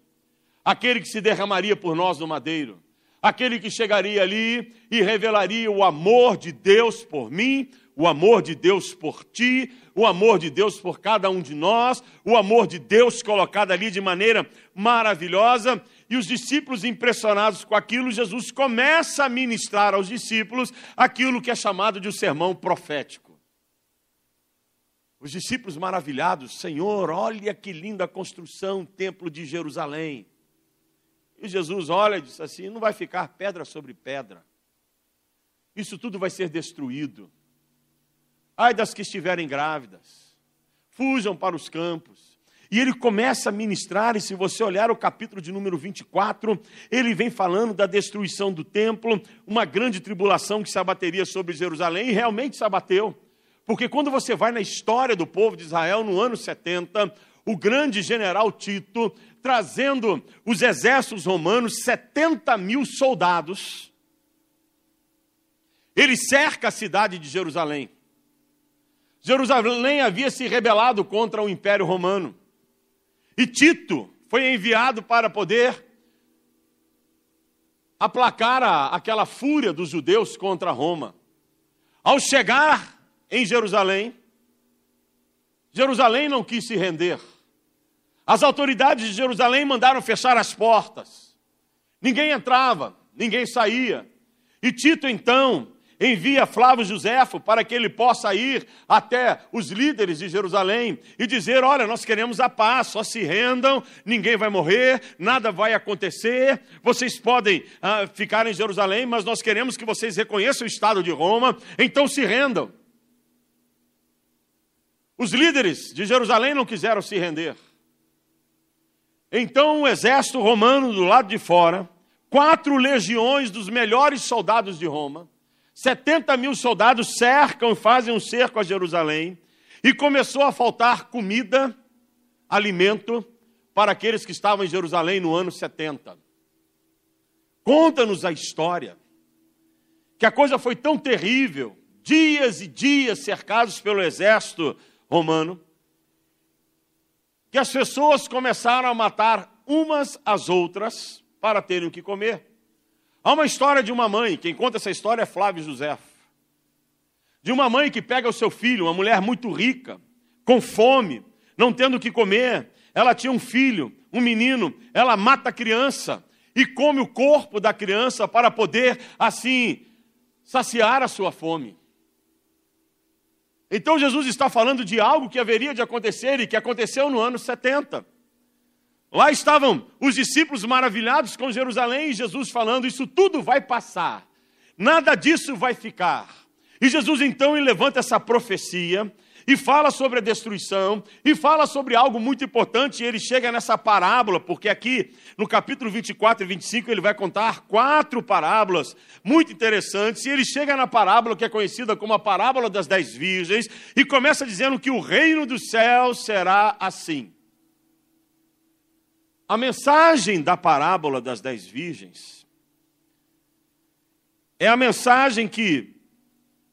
aquele 0.63 0.99
que 0.99 1.07
se 1.07 1.19
derramaria 1.19 1.75
por 1.75 1.95
nós 1.95 2.19
no 2.19 2.27
madeiro, 2.27 2.79
aquele 3.19 3.59
que 3.59 3.71
chegaria 3.71 4.21
ali 4.21 4.71
e 4.91 5.01
revelaria 5.01 5.71
o 5.71 5.83
amor 5.83 6.37
de 6.37 6.51
Deus 6.51 7.03
por 7.03 7.31
mim, 7.31 7.71
o 7.99 8.07
amor 8.07 8.41
de 8.41 8.55
Deus 8.55 8.95
por 8.95 9.25
ti, 9.25 9.73
o 9.93 10.05
amor 10.05 10.39
de 10.39 10.49
Deus 10.49 10.79
por 10.79 11.01
cada 11.01 11.29
um 11.29 11.41
de 11.41 11.53
nós, 11.53 12.01
o 12.23 12.37
amor 12.37 12.65
de 12.65 12.79
Deus 12.79 13.21
colocado 13.21 13.71
ali 13.71 13.91
de 13.91 13.99
maneira 13.99 14.49
maravilhosa. 14.73 15.83
E 16.09 16.15
os 16.15 16.25
discípulos, 16.25 16.85
impressionados 16.85 17.65
com 17.65 17.75
aquilo, 17.75 18.09
Jesus 18.09 18.51
começa 18.51 19.25
a 19.25 19.29
ministrar 19.29 19.93
aos 19.93 20.07
discípulos 20.07 20.71
aquilo 20.95 21.41
que 21.41 21.51
é 21.51 21.55
chamado 21.55 21.99
de 21.99 22.07
um 22.07 22.11
sermão 22.13 22.55
profético. 22.55 23.37
Os 25.19 25.31
discípulos 25.31 25.75
maravilhados, 25.75 26.57
Senhor, 26.57 27.09
olha 27.09 27.53
que 27.53 27.73
linda 27.73 28.07
construção, 28.07 28.85
templo 28.85 29.29
de 29.29 29.45
Jerusalém. 29.45 30.25
E 31.37 31.49
Jesus 31.49 31.89
olha 31.89 32.15
e 32.15 32.21
diz 32.21 32.39
assim: 32.39 32.69
não 32.69 32.79
vai 32.79 32.93
ficar 32.93 33.27
pedra 33.27 33.65
sobre 33.65 33.93
pedra. 33.93 34.41
Isso 35.75 35.97
tudo 35.97 36.17
vai 36.17 36.29
ser 36.29 36.47
destruído. 36.47 37.29
Ai 38.61 38.73
das 38.73 38.93
que 38.93 39.03
estiverem 39.03 39.47
grávidas, 39.47 40.35
fujam 40.89 41.33
para 41.33 41.55
os 41.55 41.69
campos. 41.69 42.37
E 42.69 42.77
ele 42.77 42.93
começa 42.93 43.47
a 43.47 43.53
ministrar, 43.53 44.17
e 44.17 44.21
se 44.21 44.35
você 44.35 44.61
olhar 44.61 44.91
o 44.91 44.97
capítulo 44.97 45.41
de 45.41 45.49
número 45.49 45.77
24, 45.77 46.61
ele 46.91 47.13
vem 47.13 47.29
falando 47.29 47.73
da 47.73 47.85
destruição 47.85 48.51
do 48.51 48.65
templo, 48.65 49.21
uma 49.47 49.63
grande 49.63 50.01
tribulação 50.01 50.61
que 50.61 50.69
se 50.69 50.77
abateria 50.77 51.25
sobre 51.25 51.55
Jerusalém, 51.55 52.09
e 52.09 52.11
realmente 52.11 52.57
se 52.57 52.63
abateu. 52.65 53.17
Porque 53.65 53.87
quando 53.87 54.11
você 54.11 54.35
vai 54.35 54.51
na 54.51 54.59
história 54.59 55.15
do 55.15 55.25
povo 55.25 55.55
de 55.55 55.63
Israel, 55.63 56.03
no 56.03 56.19
ano 56.19 56.35
70, 56.35 57.15
o 57.45 57.55
grande 57.55 58.01
general 58.01 58.51
Tito, 58.51 59.15
trazendo 59.41 60.21
os 60.45 60.61
exércitos 60.61 61.25
romanos, 61.25 61.81
70 61.85 62.57
mil 62.57 62.85
soldados, 62.85 63.89
ele 65.95 66.17
cerca 66.17 66.67
a 66.67 66.71
cidade 66.71 67.17
de 67.17 67.29
Jerusalém. 67.29 67.89
Jerusalém 69.21 70.01
havia 70.01 70.31
se 70.31 70.47
rebelado 70.47 71.03
contra 71.03 71.41
o 71.41 71.49
Império 71.49 71.85
Romano. 71.85 72.35
E 73.37 73.45
Tito 73.45 74.13
foi 74.27 74.53
enviado 74.53 75.03
para 75.03 75.29
poder 75.29 75.85
aplacar 77.99 78.63
a, 78.63 78.87
aquela 78.87 79.25
fúria 79.25 79.73
dos 79.73 79.89
judeus 79.89 80.37
contra 80.37 80.71
Roma. 80.71 81.13
Ao 82.03 82.19
chegar 82.19 82.97
em 83.29 83.45
Jerusalém, 83.45 84.15
Jerusalém 85.71 86.29
não 86.29 86.43
quis 86.43 86.65
se 86.65 86.75
render. 86.75 87.19
As 88.25 88.41
autoridades 88.41 89.07
de 89.07 89.13
Jerusalém 89.13 89.65
mandaram 89.65 90.01
fechar 90.01 90.37
as 90.37 90.53
portas. 90.53 91.35
Ninguém 92.01 92.31
entrava, 92.31 92.95
ninguém 93.13 93.45
saía. 93.45 94.09
E 94.61 94.71
Tito 94.71 95.07
então 95.07 95.73
envia 95.99 96.45
Flávio 96.45 96.85
Josefo 96.85 97.39
para 97.39 97.63
que 97.63 97.75
ele 97.75 97.89
possa 97.89 98.33
ir 98.33 98.65
até 98.87 99.41
os 99.51 99.69
líderes 99.69 100.19
de 100.19 100.29
Jerusalém 100.29 100.97
e 101.17 101.27
dizer: 101.27 101.63
Olha, 101.63 101.85
nós 101.85 102.05
queremos 102.05 102.39
a 102.39 102.47
paz, 102.47 102.87
só 102.87 103.03
se 103.03 103.21
rendam, 103.23 103.83
ninguém 104.05 104.37
vai 104.37 104.49
morrer, 104.49 105.01
nada 105.19 105.51
vai 105.51 105.73
acontecer, 105.73 106.61
vocês 106.81 107.19
podem 107.19 107.63
ah, 107.81 108.07
ficar 108.13 108.47
em 108.47 108.53
Jerusalém, 108.53 109.05
mas 109.05 109.25
nós 109.25 109.41
queremos 109.41 109.75
que 109.75 109.85
vocês 109.85 110.15
reconheçam 110.15 110.65
o 110.65 110.69
Estado 110.69 111.03
de 111.03 111.11
Roma, 111.11 111.57
então 111.77 112.07
se 112.07 112.25
rendam. 112.25 112.71
Os 115.17 115.33
líderes 115.33 115.93
de 115.93 116.05
Jerusalém 116.05 116.53
não 116.53 116.65
quiseram 116.65 117.01
se 117.01 117.17
render. 117.17 117.55
Então 119.29 119.81
o 119.81 119.87
exército 119.87 120.39
romano 120.39 120.93
do 120.93 121.03
lado 121.03 121.27
de 121.27 121.37
fora, 121.37 121.87
quatro 122.29 122.77
legiões 122.77 123.51
dos 123.51 123.69
melhores 123.69 124.21
soldados 124.21 124.79
de 124.79 124.85
Roma, 124.85 125.27
70 125.81 126.35
mil 126.35 126.53
soldados 126.55 127.15
cercam 127.17 127.71
e 127.71 127.75
fazem 127.75 128.13
um 128.13 128.19
cerco 128.19 128.59
a 128.59 128.63
Jerusalém, 128.63 129.39
e 129.81 129.93
começou 129.93 130.43
a 130.43 130.51
faltar 130.51 131.09
comida, 131.09 131.73
alimento, 132.49 133.25
para 133.73 133.93
aqueles 133.93 134.25
que 134.25 134.33
estavam 134.33 134.65
em 134.65 134.67
Jerusalém 134.67 135.21
no 135.21 135.33
ano 135.33 135.49
70. 135.49 136.19
Conta-nos 137.63 138.25
a 138.25 138.31
história, 138.31 138.97
que 140.17 140.25
a 140.25 140.31
coisa 140.31 140.59
foi 140.59 140.75
tão 140.75 140.97
terrível, 140.97 141.77
dias 142.03 142.59
e 142.59 142.67
dias 142.67 143.19
cercados 143.19 143.79
pelo 143.79 144.01
exército 144.01 144.75
romano, 145.09 145.63
que 147.49 147.57
as 147.57 147.71
pessoas 147.71 148.27
começaram 148.27 148.89
a 148.89 148.93
matar 148.93 149.63
umas 149.65 150.19
às 150.25 150.49
outras 150.49 151.23
para 151.39 151.61
terem 151.61 151.87
o 151.87 151.91
que 151.91 152.01
comer. 152.01 152.48
Há 153.23 153.33
uma 153.33 153.45
história 153.45 153.83
de 153.83 153.91
uma 153.91 154.07
mãe, 154.07 154.37
quem 154.37 154.53
conta 154.53 154.77
essa 154.77 154.89
história 154.89 155.23
é 155.23 155.25
Flávio 155.25 155.63
José. 155.63 155.97
De 157.41 157.51
uma 157.51 157.69
mãe 157.69 157.91
que 157.91 158.01
pega 158.01 158.29
o 158.29 158.33
seu 158.33 158.49
filho, 158.49 158.85
uma 158.85 158.93
mulher 158.93 159.21
muito 159.21 159.51
rica, 159.51 159.99
com 160.45 160.61
fome, 160.61 161.23
não 161.57 161.73
tendo 161.73 161.97
o 161.97 161.99
que 161.99 162.11
comer. 162.11 162.71
Ela 162.93 163.13
tinha 163.13 163.31
um 163.31 163.39
filho, 163.39 163.93
um 164.11 164.21
menino, 164.21 164.73
ela 164.93 165.15
mata 165.17 165.49
a 165.49 165.53
criança 165.53 166.23
e 166.55 166.65
come 166.65 166.99
o 166.99 167.07
corpo 167.07 167.59
da 167.59 167.73
criança 167.73 168.27
para 168.27 168.49
poder, 168.49 168.99
assim, 169.17 169.85
saciar 170.43 171.03
a 171.03 171.07
sua 171.07 171.31
fome. 171.31 171.77
Então 173.69 173.99
Jesus 173.99 174.25
está 174.25 174.49
falando 174.49 174.83
de 174.83 174.99
algo 174.99 175.29
que 175.29 175.37
haveria 175.37 175.73
de 175.73 175.81
acontecer 175.81 176.39
e 176.39 176.47
que 176.47 176.55
aconteceu 176.55 177.09
no 177.09 177.19
ano 177.19 177.37
70. 177.37 178.05
Lá 179.11 179.31
estavam 179.31 179.87
os 179.99 180.15
discípulos 180.15 180.63
maravilhados 180.63 181.35
com 181.35 181.51
Jerusalém 181.51 182.09
e 182.09 182.13
Jesus 182.13 182.49
falando: 182.49 182.85
Isso 182.85 183.07
tudo 183.07 183.41
vai 183.41 183.59
passar, 183.59 184.27
nada 184.77 185.15
disso 185.15 185.55
vai 185.55 185.73
ficar. 185.73 186.27
E 186.81 186.87
Jesus 186.87 187.19
então 187.21 187.53
levanta 187.53 187.99
essa 187.99 188.19
profecia 188.19 189.11
e 189.45 189.57
fala 189.57 189.89
sobre 189.89 190.19
a 190.19 190.21
destruição 190.21 191.03
e 191.25 191.33
fala 191.35 191.65
sobre 191.65 191.95
algo 191.95 192.19
muito 192.19 192.43
importante. 192.43 193.03
E 193.03 193.05
ele 193.05 193.19
chega 193.19 193.51
nessa 193.51 193.77
parábola, 193.77 194.39
porque 194.39 194.69
aqui 194.69 195.11
no 195.35 195.47
capítulo 195.47 195.89
24 195.89 196.45
e 196.45 196.47
25 196.47 196.91
ele 196.91 197.01
vai 197.01 197.15
contar 197.15 197.61
quatro 197.61 198.21
parábolas 198.21 198.95
muito 199.23 199.51
interessantes. 199.51 200.23
E 200.25 200.29
ele 200.29 200.45
chega 200.45 200.77
na 200.77 200.85
parábola 200.85 201.35
que 201.35 201.43
é 201.43 201.49
conhecida 201.49 201.95
como 201.95 202.13
a 202.13 202.19
parábola 202.19 202.69
das 202.69 202.85
dez 202.85 203.15
virgens 203.15 203.67
e 203.95 204.05
começa 204.05 204.45
dizendo 204.45 204.79
que 204.79 204.91
o 204.91 204.99
reino 204.99 205.47
dos 205.47 205.69
céus 205.69 206.23
será 206.23 206.77
assim. 206.79 207.33
A 209.49 209.57
mensagem 209.57 210.43
da 210.43 210.55
parábola 210.55 211.19
das 211.19 211.41
dez 211.41 211.65
virgens 211.65 212.45
é 214.59 214.67
a 214.67 214.77
mensagem 214.77 215.47
que 215.47 215.95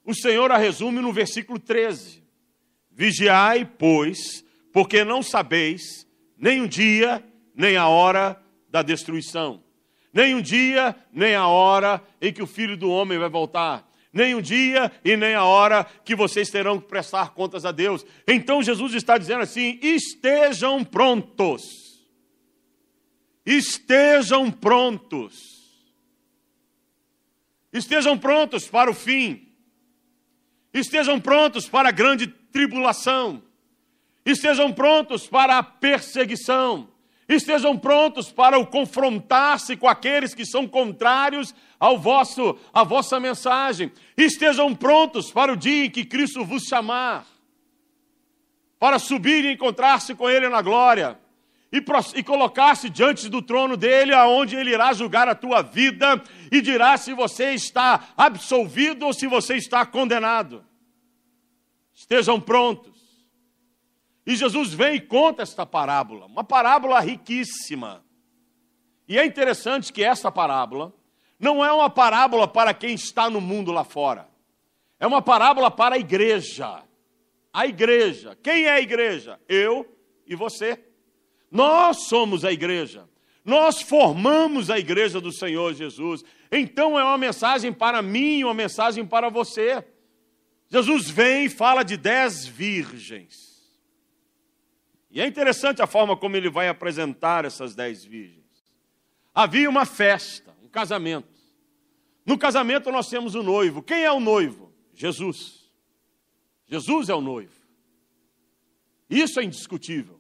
o 0.05 0.13
Senhor 0.13 0.53
a 0.53 0.59
resume 0.59 1.01
no 1.01 1.11
versículo 1.11 1.59
13. 1.59 2.23
Vigiai, 2.93 3.65
pois, 3.65 4.45
porque 4.75 5.05
não 5.05 5.23
sabeis 5.23 6.07
nem 6.37 6.61
o 6.61 6.69
dia, 6.69 7.25
nem 7.55 7.79
a 7.79 7.89
hora 7.89 8.39
da 8.69 8.83
destruição. 8.83 9.65
Nem 10.13 10.35
um 10.35 10.43
dia, 10.43 10.95
nem 11.11 11.35
a 11.35 11.47
hora 11.47 12.03
em 12.21 12.31
que 12.31 12.43
o 12.43 12.47
filho 12.47 12.77
do 12.77 12.91
homem 12.91 13.19
vai 13.19 13.31
voltar. 13.31 13.91
Nem 14.13 14.35
um 14.35 14.41
dia 14.43 14.93
e 15.03 15.17
nem 15.17 15.35
a 15.35 15.45
hora 15.45 15.85
que 16.05 16.15
vocês 16.15 16.51
terão 16.51 16.79
que 16.79 16.89
prestar 16.89 17.31
contas 17.31 17.65
a 17.65 17.73
Deus. 17.73 18.05
Então 18.29 18.63
Jesus 18.63 18.93
está 18.93 19.17
dizendo 19.17 19.41
assim: 19.41 19.79
estejam 19.83 20.85
prontos 20.85 21.86
estejam 23.47 24.51
prontos. 24.51 25.57
Estejam 27.73 28.19
prontos 28.19 28.67
para 28.67 28.91
o 28.91 28.95
fim. 28.95 29.47
Estejam 30.75 31.21
prontos 31.21 31.69
para 31.69 31.91
a 31.91 31.93
grande 31.93 32.27
tribulação. 32.27 33.43
Estejam 34.25 34.73
prontos 34.73 35.29
para 35.29 35.59
a 35.59 35.63
perseguição. 35.63 36.89
Estejam 37.29 37.79
prontos 37.79 38.33
para 38.33 38.59
o 38.59 38.67
confrontar-se 38.67 39.77
com 39.77 39.89
aqueles 39.89 40.35
que 40.35 40.45
são 40.45 40.67
contrários 40.67 41.55
ao 41.79 41.99
vosso, 41.99 42.59
à 42.73 42.83
vossa 42.83 43.21
mensagem. 43.21 43.93
Estejam 44.17 44.75
prontos 44.75 45.31
para 45.31 45.53
o 45.53 45.57
dia 45.57 45.87
em 45.87 45.91
que 45.91 46.05
Cristo 46.05 46.45
vos 46.45 46.65
chamar, 46.65 47.27
para 48.79 48.99
subir 48.99 49.45
e 49.45 49.53
encontrar-se 49.53 50.15
com 50.15 50.31
Ele 50.31 50.49
na 50.49 50.63
glória 50.63 51.19
e, 51.73 51.83
e 52.15 52.23
colocar-se 52.23 52.89
diante 52.89 53.29
do 53.29 53.43
trono 53.43 53.77
dele, 53.77 54.15
aonde 54.15 54.57
ele 54.57 54.71
irá 54.71 54.93
julgar 54.93 55.29
a 55.29 55.35
tua 55.35 55.63
vida 55.63 56.23
e 56.51 56.61
dirá 56.61 56.97
se 56.97 57.13
você 57.13 57.53
está 57.53 58.09
absolvido 58.17 59.07
ou 59.07 59.13
se 59.13 59.27
você 59.27 59.57
está 59.57 59.85
condenado. 59.85 60.65
Estejam 61.95 62.41
prontos. 62.41 62.95
E 64.27 64.35
Jesus 64.35 64.73
vem 64.73 64.97
e 64.97 65.01
conta 65.01 65.43
esta 65.43 65.65
parábola, 65.65 66.27
uma 66.27 66.43
parábola 66.43 66.99
riquíssima. 67.01 68.05
E 69.09 69.19
é 69.19 69.25
interessante 69.25 69.93
que 69.93 70.03
essa 70.03 70.33
parábola 70.33 70.93
não 71.39 71.65
é 71.65 71.73
uma 71.73 71.89
parábola 71.89 72.49
para 72.49 72.75
quem 72.75 72.95
está 72.95 73.31
no 73.31 73.41
mundo 73.41 73.71
lá 73.71 73.85
fora. 73.85 74.29
É 74.99 75.07
uma 75.07 75.23
parábola 75.23 75.71
para 75.71 75.95
a 75.95 75.99
igreja. 75.99 76.83
A 77.53 77.67
igreja. 77.67 78.37
Quem 78.43 78.65
é 78.65 78.73
a 78.73 78.81
igreja? 78.81 79.39
Eu 79.49 79.87
e 80.27 80.35
você. 80.35 80.83
Nós 81.51 82.09
somos 82.09 82.45
a 82.45 82.53
igreja. 82.53 83.09
Nós 83.45 83.81
formamos 83.81 84.71
a 84.71 84.79
igreja 84.79 85.21
do 85.21 85.33
Senhor 85.33 85.73
Jesus. 85.73 86.25
Então 86.51 86.99
é 86.99 87.05
uma 87.05 87.17
mensagem 87.17 87.73
para 87.73 88.03
mim, 88.03 88.43
uma 88.43 88.55
mensagem 88.55 89.07
para 89.07 89.29
você. 89.29 89.85
Jesus 90.69 91.09
vem 91.09 91.47
e 91.47 91.49
fala 91.49 91.85
de 91.85 91.97
dez 91.97 92.45
virgens. 92.45 93.57
E 95.11 95.21
é 95.21 95.27
interessante 95.27 95.81
a 95.81 95.87
forma 95.87 96.17
como 96.17 96.37
ele 96.37 96.51
vai 96.51 96.69
apresentar 96.69 97.45
essas 97.45 97.75
dez 97.75 98.05
virgens. 98.05 98.45
Havia 99.33 99.71
uma 99.71 99.87
festa, 99.87 100.55
um 100.63 100.69
casamento. 100.69 101.29
No 102.25 102.37
casamento 102.37 102.91
nós 102.91 103.09
temos 103.09 103.35
o 103.35 103.43
noivo. 103.43 103.83
Quem 103.83 104.03
é 104.03 104.11
o 104.11 104.19
noivo? 104.19 104.73
Jesus. 104.93 105.71
Jesus 106.67 107.09
é 107.09 107.15
o 107.15 107.21
noivo. 107.21 107.55
Isso 109.09 109.39
é 109.39 109.45
indiscutível. 109.45 110.16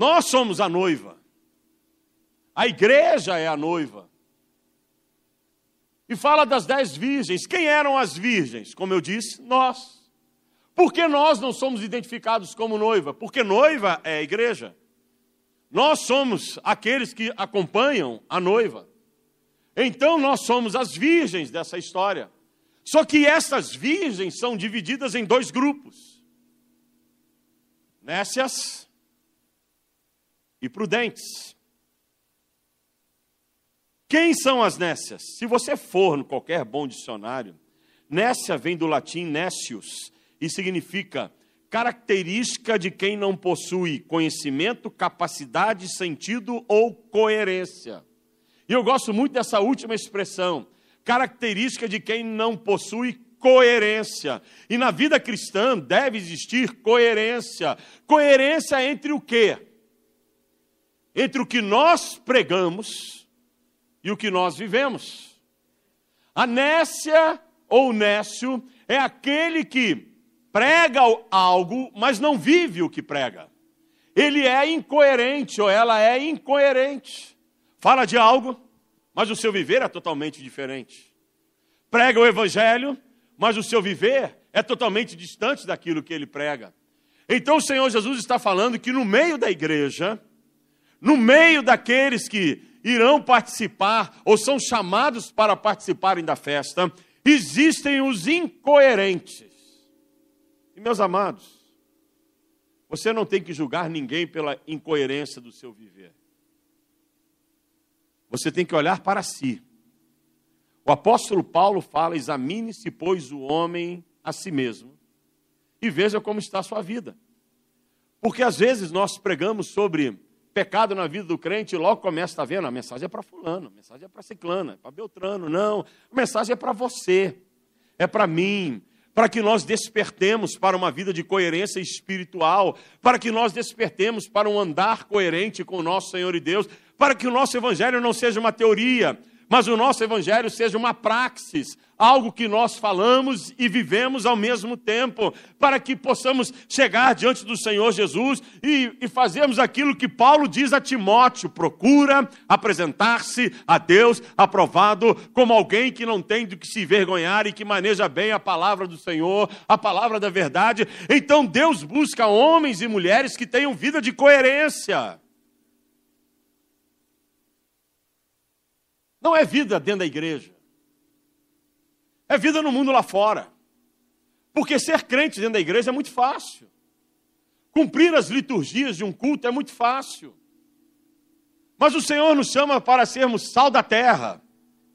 Nós 0.00 0.30
somos 0.30 0.62
a 0.62 0.68
noiva. 0.68 1.18
A 2.56 2.66
igreja 2.66 3.38
é 3.38 3.46
a 3.46 3.54
noiva. 3.54 4.08
E 6.08 6.16
fala 6.16 6.46
das 6.46 6.64
dez 6.64 6.96
virgens. 6.96 7.46
Quem 7.46 7.66
eram 7.66 7.98
as 7.98 8.16
virgens? 8.16 8.74
Como 8.74 8.94
eu 8.94 9.00
disse, 9.02 9.42
nós. 9.42 10.10
Por 10.74 10.90
que 10.90 11.06
nós 11.06 11.38
não 11.38 11.52
somos 11.52 11.82
identificados 11.82 12.54
como 12.54 12.78
noiva? 12.78 13.12
Porque 13.12 13.42
noiva 13.42 14.00
é 14.02 14.20
a 14.20 14.22
igreja. 14.22 14.74
Nós 15.70 16.06
somos 16.06 16.58
aqueles 16.64 17.12
que 17.12 17.30
acompanham 17.36 18.22
a 18.26 18.40
noiva. 18.40 18.88
Então 19.76 20.18
nós 20.18 20.46
somos 20.46 20.74
as 20.74 20.96
virgens 20.96 21.50
dessa 21.50 21.76
história. 21.76 22.30
Só 22.86 23.04
que 23.04 23.26
essas 23.26 23.74
virgens 23.74 24.38
são 24.38 24.56
divididas 24.56 25.14
em 25.14 25.26
dois 25.26 25.50
grupos: 25.50 26.24
nécias 28.00 28.88
e 30.60 30.68
prudentes. 30.68 31.56
Quem 34.08 34.34
são 34.34 34.62
as 34.62 34.76
nécias? 34.76 35.22
Se 35.38 35.46
você 35.46 35.76
for 35.76 36.16
no 36.16 36.24
qualquer 36.24 36.64
bom 36.64 36.86
dicionário, 36.86 37.58
nécia 38.08 38.56
vem 38.58 38.76
do 38.76 38.86
latim 38.86 39.24
nécius 39.24 40.12
e 40.40 40.50
significa 40.50 41.32
característica 41.70 42.76
de 42.76 42.90
quem 42.90 43.16
não 43.16 43.36
possui 43.36 44.00
conhecimento, 44.00 44.90
capacidade, 44.90 45.88
sentido 45.96 46.64
ou 46.66 46.92
coerência. 46.92 48.04
E 48.68 48.72
eu 48.72 48.82
gosto 48.82 49.14
muito 49.14 49.32
dessa 49.32 49.60
última 49.60 49.94
expressão, 49.94 50.66
característica 51.04 51.88
de 51.88 52.00
quem 52.00 52.24
não 52.24 52.56
possui 52.56 53.20
coerência. 53.38 54.42
E 54.68 54.76
na 54.76 54.90
vida 54.90 55.20
cristã 55.20 55.78
deve 55.78 56.18
existir 56.18 56.82
coerência. 56.82 57.78
Coerência 58.06 58.84
entre 58.84 59.12
o 59.12 59.20
quê? 59.20 59.69
Entre 61.14 61.40
o 61.40 61.46
que 61.46 61.60
nós 61.60 62.16
pregamos 62.18 63.28
e 64.02 64.10
o 64.10 64.16
que 64.16 64.30
nós 64.30 64.56
vivemos. 64.56 65.40
A 66.34 66.46
nécia 66.46 67.40
ou 67.68 67.92
nécio 67.92 68.62
é 68.86 68.98
aquele 68.98 69.64
que 69.64 70.08
prega 70.52 71.00
algo, 71.30 71.90
mas 71.94 72.18
não 72.18 72.38
vive 72.38 72.82
o 72.82 72.90
que 72.90 73.02
prega. 73.02 73.48
Ele 74.14 74.46
é 74.46 74.68
incoerente 74.70 75.60
ou 75.60 75.70
ela 75.70 76.00
é 76.00 76.18
incoerente. 76.18 77.38
Fala 77.78 78.04
de 78.04 78.16
algo, 78.16 78.60
mas 79.14 79.30
o 79.30 79.36
seu 79.36 79.52
viver 79.52 79.82
é 79.82 79.88
totalmente 79.88 80.42
diferente. 80.42 81.14
Prega 81.90 82.20
o 82.20 82.26
evangelho, 82.26 82.98
mas 83.36 83.56
o 83.56 83.62
seu 83.62 83.80
viver 83.80 84.36
é 84.52 84.62
totalmente 84.62 85.16
distante 85.16 85.66
daquilo 85.66 86.02
que 86.02 86.12
ele 86.12 86.26
prega. 86.26 86.74
Então 87.28 87.56
o 87.56 87.60
Senhor 87.60 87.88
Jesus 87.88 88.18
está 88.18 88.38
falando 88.38 88.78
que 88.78 88.92
no 88.92 89.04
meio 89.04 89.38
da 89.38 89.50
igreja, 89.50 90.20
no 91.00 91.16
meio 91.16 91.62
daqueles 91.62 92.28
que 92.28 92.62
irão 92.84 93.22
participar 93.22 94.20
ou 94.24 94.36
são 94.36 94.58
chamados 94.58 95.30
para 95.30 95.56
participarem 95.56 96.24
da 96.24 96.36
festa, 96.36 96.92
existem 97.24 98.00
os 98.00 98.26
incoerentes. 98.26 99.50
E 100.76 100.80
meus 100.80 101.00
amados, 101.00 101.60
você 102.88 103.12
não 103.12 103.24
tem 103.24 103.42
que 103.42 103.52
julgar 103.52 103.88
ninguém 103.88 104.26
pela 104.26 104.60
incoerência 104.66 105.40
do 105.40 105.52
seu 105.52 105.72
viver. 105.72 106.14
Você 108.28 108.50
tem 108.50 108.64
que 108.64 108.74
olhar 108.74 109.00
para 109.00 109.22
si. 109.22 109.62
O 110.84 110.92
apóstolo 110.92 111.42
Paulo 111.42 111.80
fala: 111.80 112.16
examine-se, 112.16 112.90
pois, 112.90 113.30
o 113.32 113.40
homem 113.40 114.04
a 114.22 114.32
si 114.32 114.50
mesmo 114.50 114.98
e 115.82 115.88
veja 115.88 116.20
como 116.20 116.38
está 116.38 116.58
a 116.58 116.62
sua 116.62 116.82
vida. 116.82 117.16
Porque 118.20 118.42
às 118.42 118.58
vezes 118.58 118.90
nós 118.90 119.16
pregamos 119.16 119.72
sobre 119.72 120.18
pecado 120.52 120.94
na 120.94 121.06
vida 121.06 121.24
do 121.24 121.38
crente 121.38 121.76
logo 121.76 122.00
começa, 122.00 122.32
está 122.32 122.44
vendo? 122.44 122.66
A 122.66 122.70
mensagem 122.70 123.04
é 123.04 123.08
para 123.08 123.22
fulano, 123.22 123.68
a 123.68 123.70
mensagem 123.70 124.04
é 124.04 124.08
para 124.08 124.22
ciclana, 124.22 124.72
é 124.74 124.76
para 124.76 124.90
Beltrano. 124.90 125.48
Não, 125.48 125.84
a 126.10 126.14
mensagem 126.14 126.52
é 126.52 126.56
para 126.56 126.72
você, 126.72 127.36
é 127.98 128.06
para 128.06 128.26
mim, 128.26 128.82
para 129.14 129.28
que 129.28 129.42
nós 129.42 129.64
despertemos 129.64 130.56
para 130.56 130.76
uma 130.76 130.90
vida 130.90 131.12
de 131.12 131.22
coerência 131.22 131.80
espiritual, 131.80 132.76
para 133.02 133.18
que 133.18 133.30
nós 133.30 133.52
despertemos 133.52 134.28
para 134.28 134.48
um 134.48 134.58
andar 134.58 135.04
coerente 135.04 135.64
com 135.64 135.76
o 135.78 135.82
nosso 135.82 136.10
Senhor 136.10 136.34
e 136.34 136.40
Deus, 136.40 136.68
para 136.96 137.14
que 137.14 137.26
o 137.26 137.30
nosso 137.30 137.56
evangelho 137.56 138.00
não 138.00 138.12
seja 138.12 138.40
uma 138.40 138.52
teoria, 138.52 139.18
mas 139.50 139.66
o 139.66 139.76
nosso 139.76 140.04
evangelho 140.04 140.48
seja 140.48 140.78
uma 140.78 140.94
praxis, 140.94 141.76
algo 141.98 142.30
que 142.30 142.46
nós 142.46 142.78
falamos 142.78 143.52
e 143.58 143.68
vivemos 143.68 144.24
ao 144.24 144.36
mesmo 144.36 144.76
tempo, 144.76 145.34
para 145.58 145.80
que 145.80 145.96
possamos 145.96 146.52
chegar 146.68 147.16
diante 147.16 147.44
do 147.44 147.58
Senhor 147.58 147.92
Jesus 147.92 148.40
e, 148.62 148.96
e 149.00 149.08
fazermos 149.08 149.58
aquilo 149.58 149.96
que 149.96 150.08
Paulo 150.08 150.46
diz 150.46 150.72
a 150.72 150.80
Timóteo: 150.80 151.50
procura 151.50 152.30
apresentar-se 152.48 153.52
a 153.66 153.76
Deus 153.76 154.22
aprovado 154.38 155.16
como 155.34 155.52
alguém 155.52 155.92
que 155.92 156.06
não 156.06 156.22
tem 156.22 156.46
do 156.46 156.56
que 156.56 156.66
se 156.66 156.82
envergonhar 156.82 157.46
e 157.46 157.52
que 157.52 157.64
maneja 157.64 158.08
bem 158.08 158.30
a 158.30 158.38
palavra 158.38 158.86
do 158.86 158.96
Senhor, 158.96 159.50
a 159.68 159.76
palavra 159.76 160.20
da 160.20 160.30
verdade. 160.30 160.86
Então 161.08 161.44
Deus 161.44 161.82
busca 161.82 162.26
homens 162.26 162.80
e 162.80 162.86
mulheres 162.86 163.36
que 163.36 163.46
tenham 163.46 163.74
vida 163.74 164.00
de 164.00 164.12
coerência. 164.12 165.19
Não 169.20 169.36
é 169.36 169.44
vida 169.44 169.78
dentro 169.78 170.00
da 170.00 170.06
igreja. 170.06 170.54
É 172.28 172.38
vida 172.38 172.62
no 172.62 172.72
mundo 172.72 172.90
lá 172.90 173.02
fora. 173.02 173.48
Porque 174.52 174.78
ser 174.78 175.02
crente 175.02 175.38
dentro 175.38 175.54
da 175.54 175.60
igreja 175.60 175.90
é 175.90 175.92
muito 175.92 176.10
fácil. 176.10 176.68
Cumprir 177.70 178.14
as 178.14 178.28
liturgias 178.28 178.96
de 178.96 179.04
um 179.04 179.12
culto 179.12 179.46
é 179.46 179.50
muito 179.50 179.72
fácil. 179.72 180.34
Mas 181.78 181.94
o 181.94 182.00
Senhor 182.00 182.34
nos 182.34 182.48
chama 182.48 182.80
para 182.80 183.06
sermos 183.06 183.52
sal 183.52 183.70
da 183.70 183.82
terra 183.82 184.42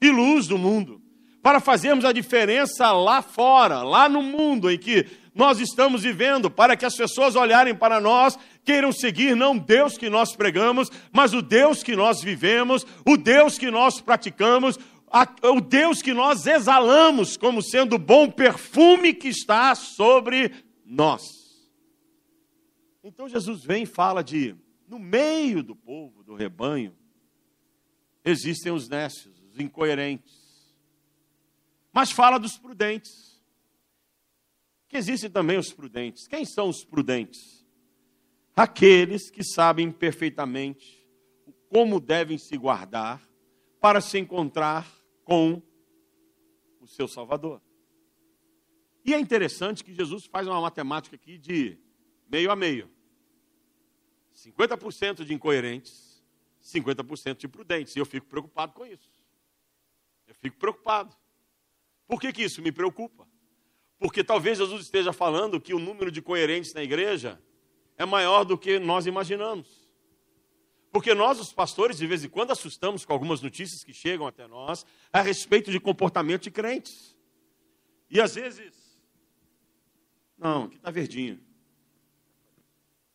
e 0.00 0.10
luz 0.10 0.46
do 0.46 0.58
mundo, 0.58 1.02
para 1.42 1.58
fazermos 1.58 2.04
a 2.04 2.12
diferença 2.12 2.92
lá 2.92 3.22
fora, 3.22 3.82
lá 3.82 4.08
no 4.08 4.22
mundo 4.22 4.70
em 4.70 4.78
que 4.78 5.06
nós 5.34 5.58
estamos 5.58 6.02
vivendo, 6.02 6.50
para 6.50 6.76
que 6.76 6.84
as 6.84 6.94
pessoas 6.94 7.34
olharem 7.34 7.74
para 7.74 8.00
nós 8.00 8.38
queiram 8.66 8.90
seguir 8.90 9.36
não 9.36 9.56
Deus 9.56 9.96
que 9.96 10.10
nós 10.10 10.34
pregamos, 10.34 10.90
mas 11.12 11.32
o 11.32 11.40
Deus 11.40 11.84
que 11.84 11.94
nós 11.94 12.20
vivemos, 12.20 12.84
o 13.06 13.16
Deus 13.16 13.56
que 13.56 13.70
nós 13.70 14.00
praticamos, 14.00 14.76
o 15.40 15.60
Deus 15.60 16.02
que 16.02 16.12
nós 16.12 16.46
exalamos 16.46 17.36
como 17.36 17.62
sendo 17.62 17.94
o 17.94 17.98
bom 17.98 18.28
perfume 18.28 19.14
que 19.14 19.28
está 19.28 19.72
sobre 19.76 20.52
nós. 20.84 21.22
Então 23.04 23.28
Jesus 23.28 23.62
vem 23.62 23.84
e 23.84 23.86
fala 23.86 24.22
de, 24.22 24.56
no 24.88 24.98
meio 24.98 25.62
do 25.62 25.76
povo, 25.76 26.24
do 26.24 26.34
rebanho, 26.34 26.92
existem 28.24 28.72
os 28.72 28.88
nécios, 28.88 29.40
os 29.44 29.60
incoerentes. 29.60 30.44
Mas 31.92 32.10
fala 32.10 32.36
dos 32.36 32.58
prudentes. 32.58 33.40
Que 34.88 34.96
existem 34.96 35.30
também 35.30 35.56
os 35.56 35.72
prudentes. 35.72 36.26
Quem 36.26 36.44
são 36.44 36.68
os 36.68 36.84
prudentes? 36.84 37.55
Aqueles 38.56 39.30
que 39.30 39.44
sabem 39.44 39.92
perfeitamente 39.92 41.06
como 41.68 42.00
devem 42.00 42.38
se 42.38 42.56
guardar 42.56 43.22
para 43.78 44.00
se 44.00 44.18
encontrar 44.18 44.90
com 45.22 45.62
o 46.80 46.86
seu 46.86 47.06
Salvador. 47.06 47.60
E 49.04 49.12
é 49.12 49.20
interessante 49.20 49.84
que 49.84 49.92
Jesus 49.92 50.24
faz 50.24 50.46
uma 50.46 50.60
matemática 50.60 51.14
aqui 51.14 51.36
de 51.36 51.78
meio 52.28 52.50
a 52.50 52.56
meio. 52.56 52.90
50% 54.34 55.24
de 55.24 55.34
incoerentes, 55.34 56.24
50% 56.62 57.36
de 57.36 57.48
prudentes. 57.48 57.94
E 57.94 57.98
eu 57.98 58.06
fico 58.06 58.26
preocupado 58.26 58.72
com 58.72 58.86
isso. 58.86 59.10
Eu 60.26 60.34
fico 60.34 60.56
preocupado. 60.56 61.14
Por 62.06 62.20
que, 62.20 62.32
que 62.32 62.42
isso 62.42 62.62
me 62.62 62.72
preocupa? 62.72 63.28
Porque 63.98 64.24
talvez 64.24 64.58
Jesus 64.58 64.82
esteja 64.82 65.12
falando 65.12 65.60
que 65.60 65.74
o 65.74 65.78
número 65.78 66.10
de 66.10 66.20
coerentes 66.20 66.74
na 66.74 66.82
igreja 66.82 67.40
é 67.96 68.04
maior 68.04 68.44
do 68.44 68.58
que 68.58 68.78
nós 68.78 69.06
imaginamos. 69.06 69.86
Porque 70.90 71.14
nós, 71.14 71.38
os 71.38 71.52
pastores, 71.52 71.98
de 71.98 72.06
vez 72.06 72.24
em 72.24 72.28
quando 72.28 72.52
assustamos 72.52 73.04
com 73.04 73.12
algumas 73.12 73.42
notícias 73.42 73.84
que 73.84 73.92
chegam 73.92 74.26
até 74.26 74.46
nós 74.46 74.86
a 75.12 75.20
respeito 75.20 75.70
de 75.70 75.78
comportamento 75.78 76.44
de 76.44 76.50
crentes. 76.50 77.16
E 78.10 78.20
às 78.20 78.34
vezes. 78.34 78.74
Não, 80.38 80.64
aqui 80.64 80.76
está 80.76 80.90
verdinho. 80.90 81.40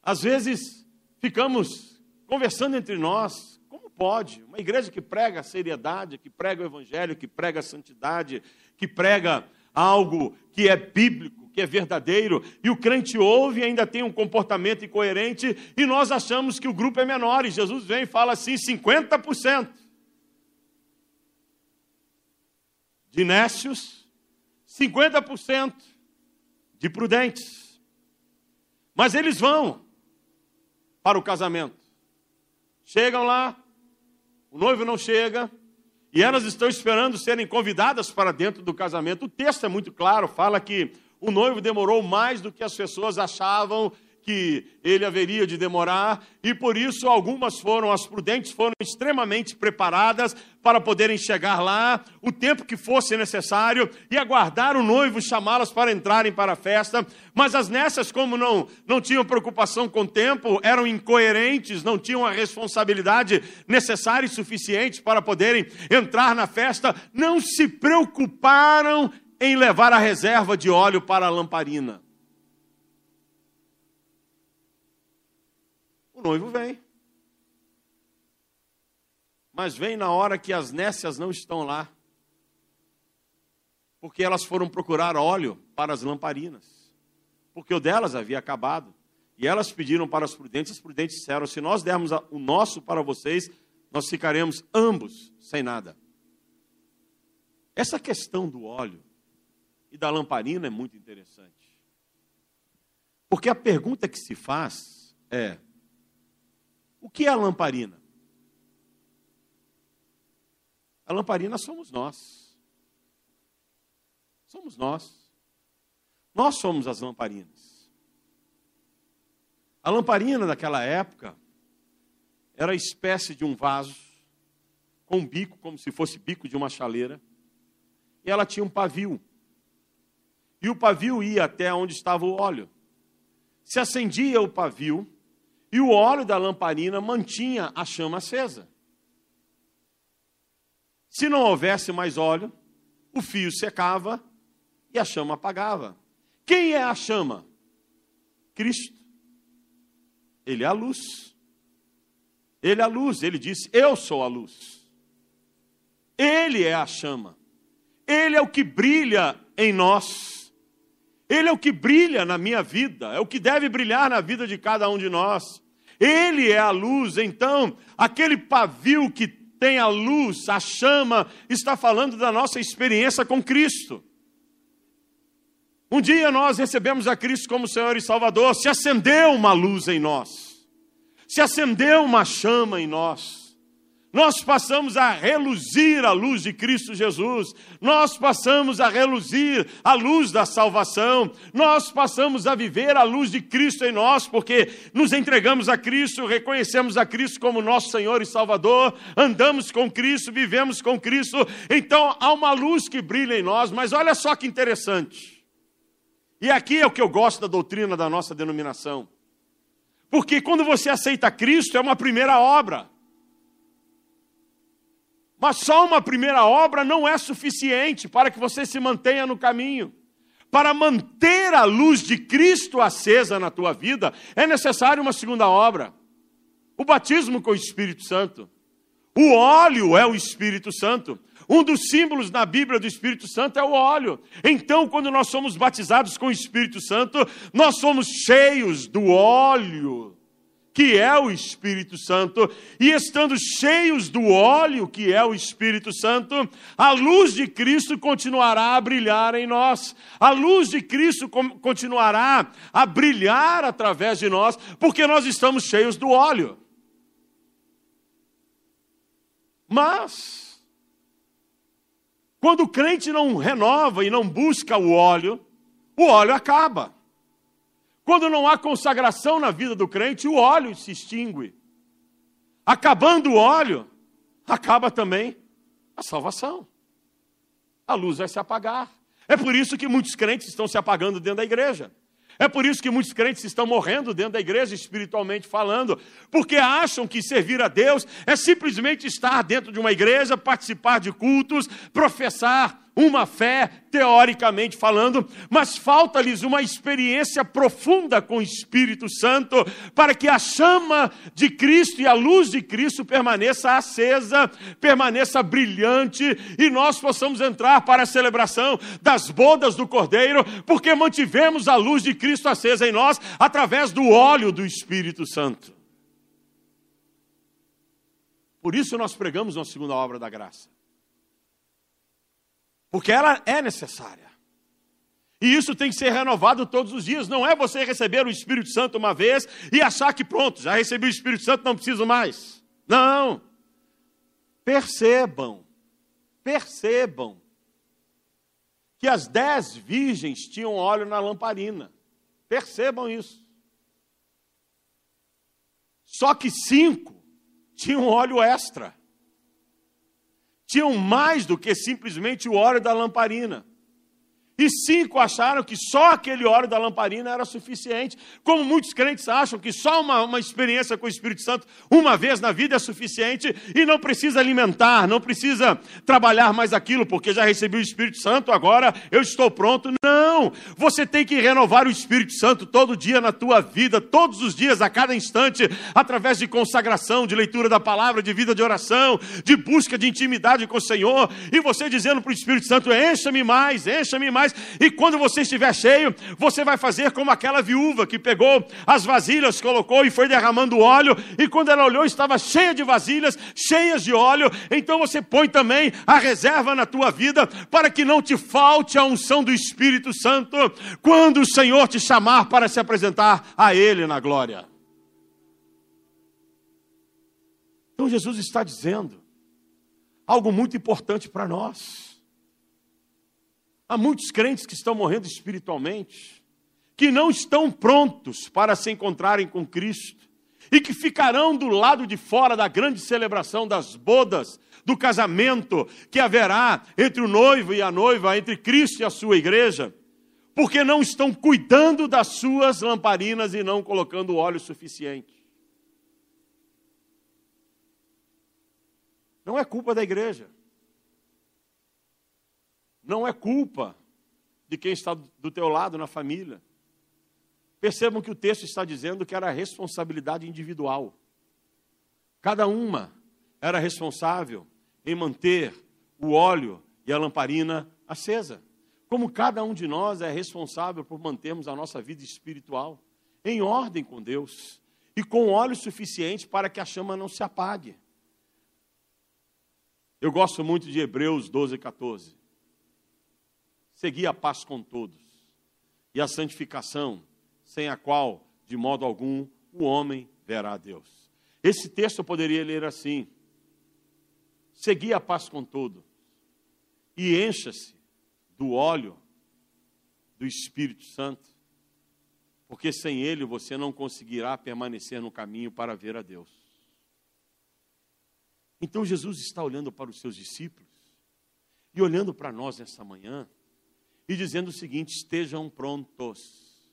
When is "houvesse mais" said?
141.41-142.17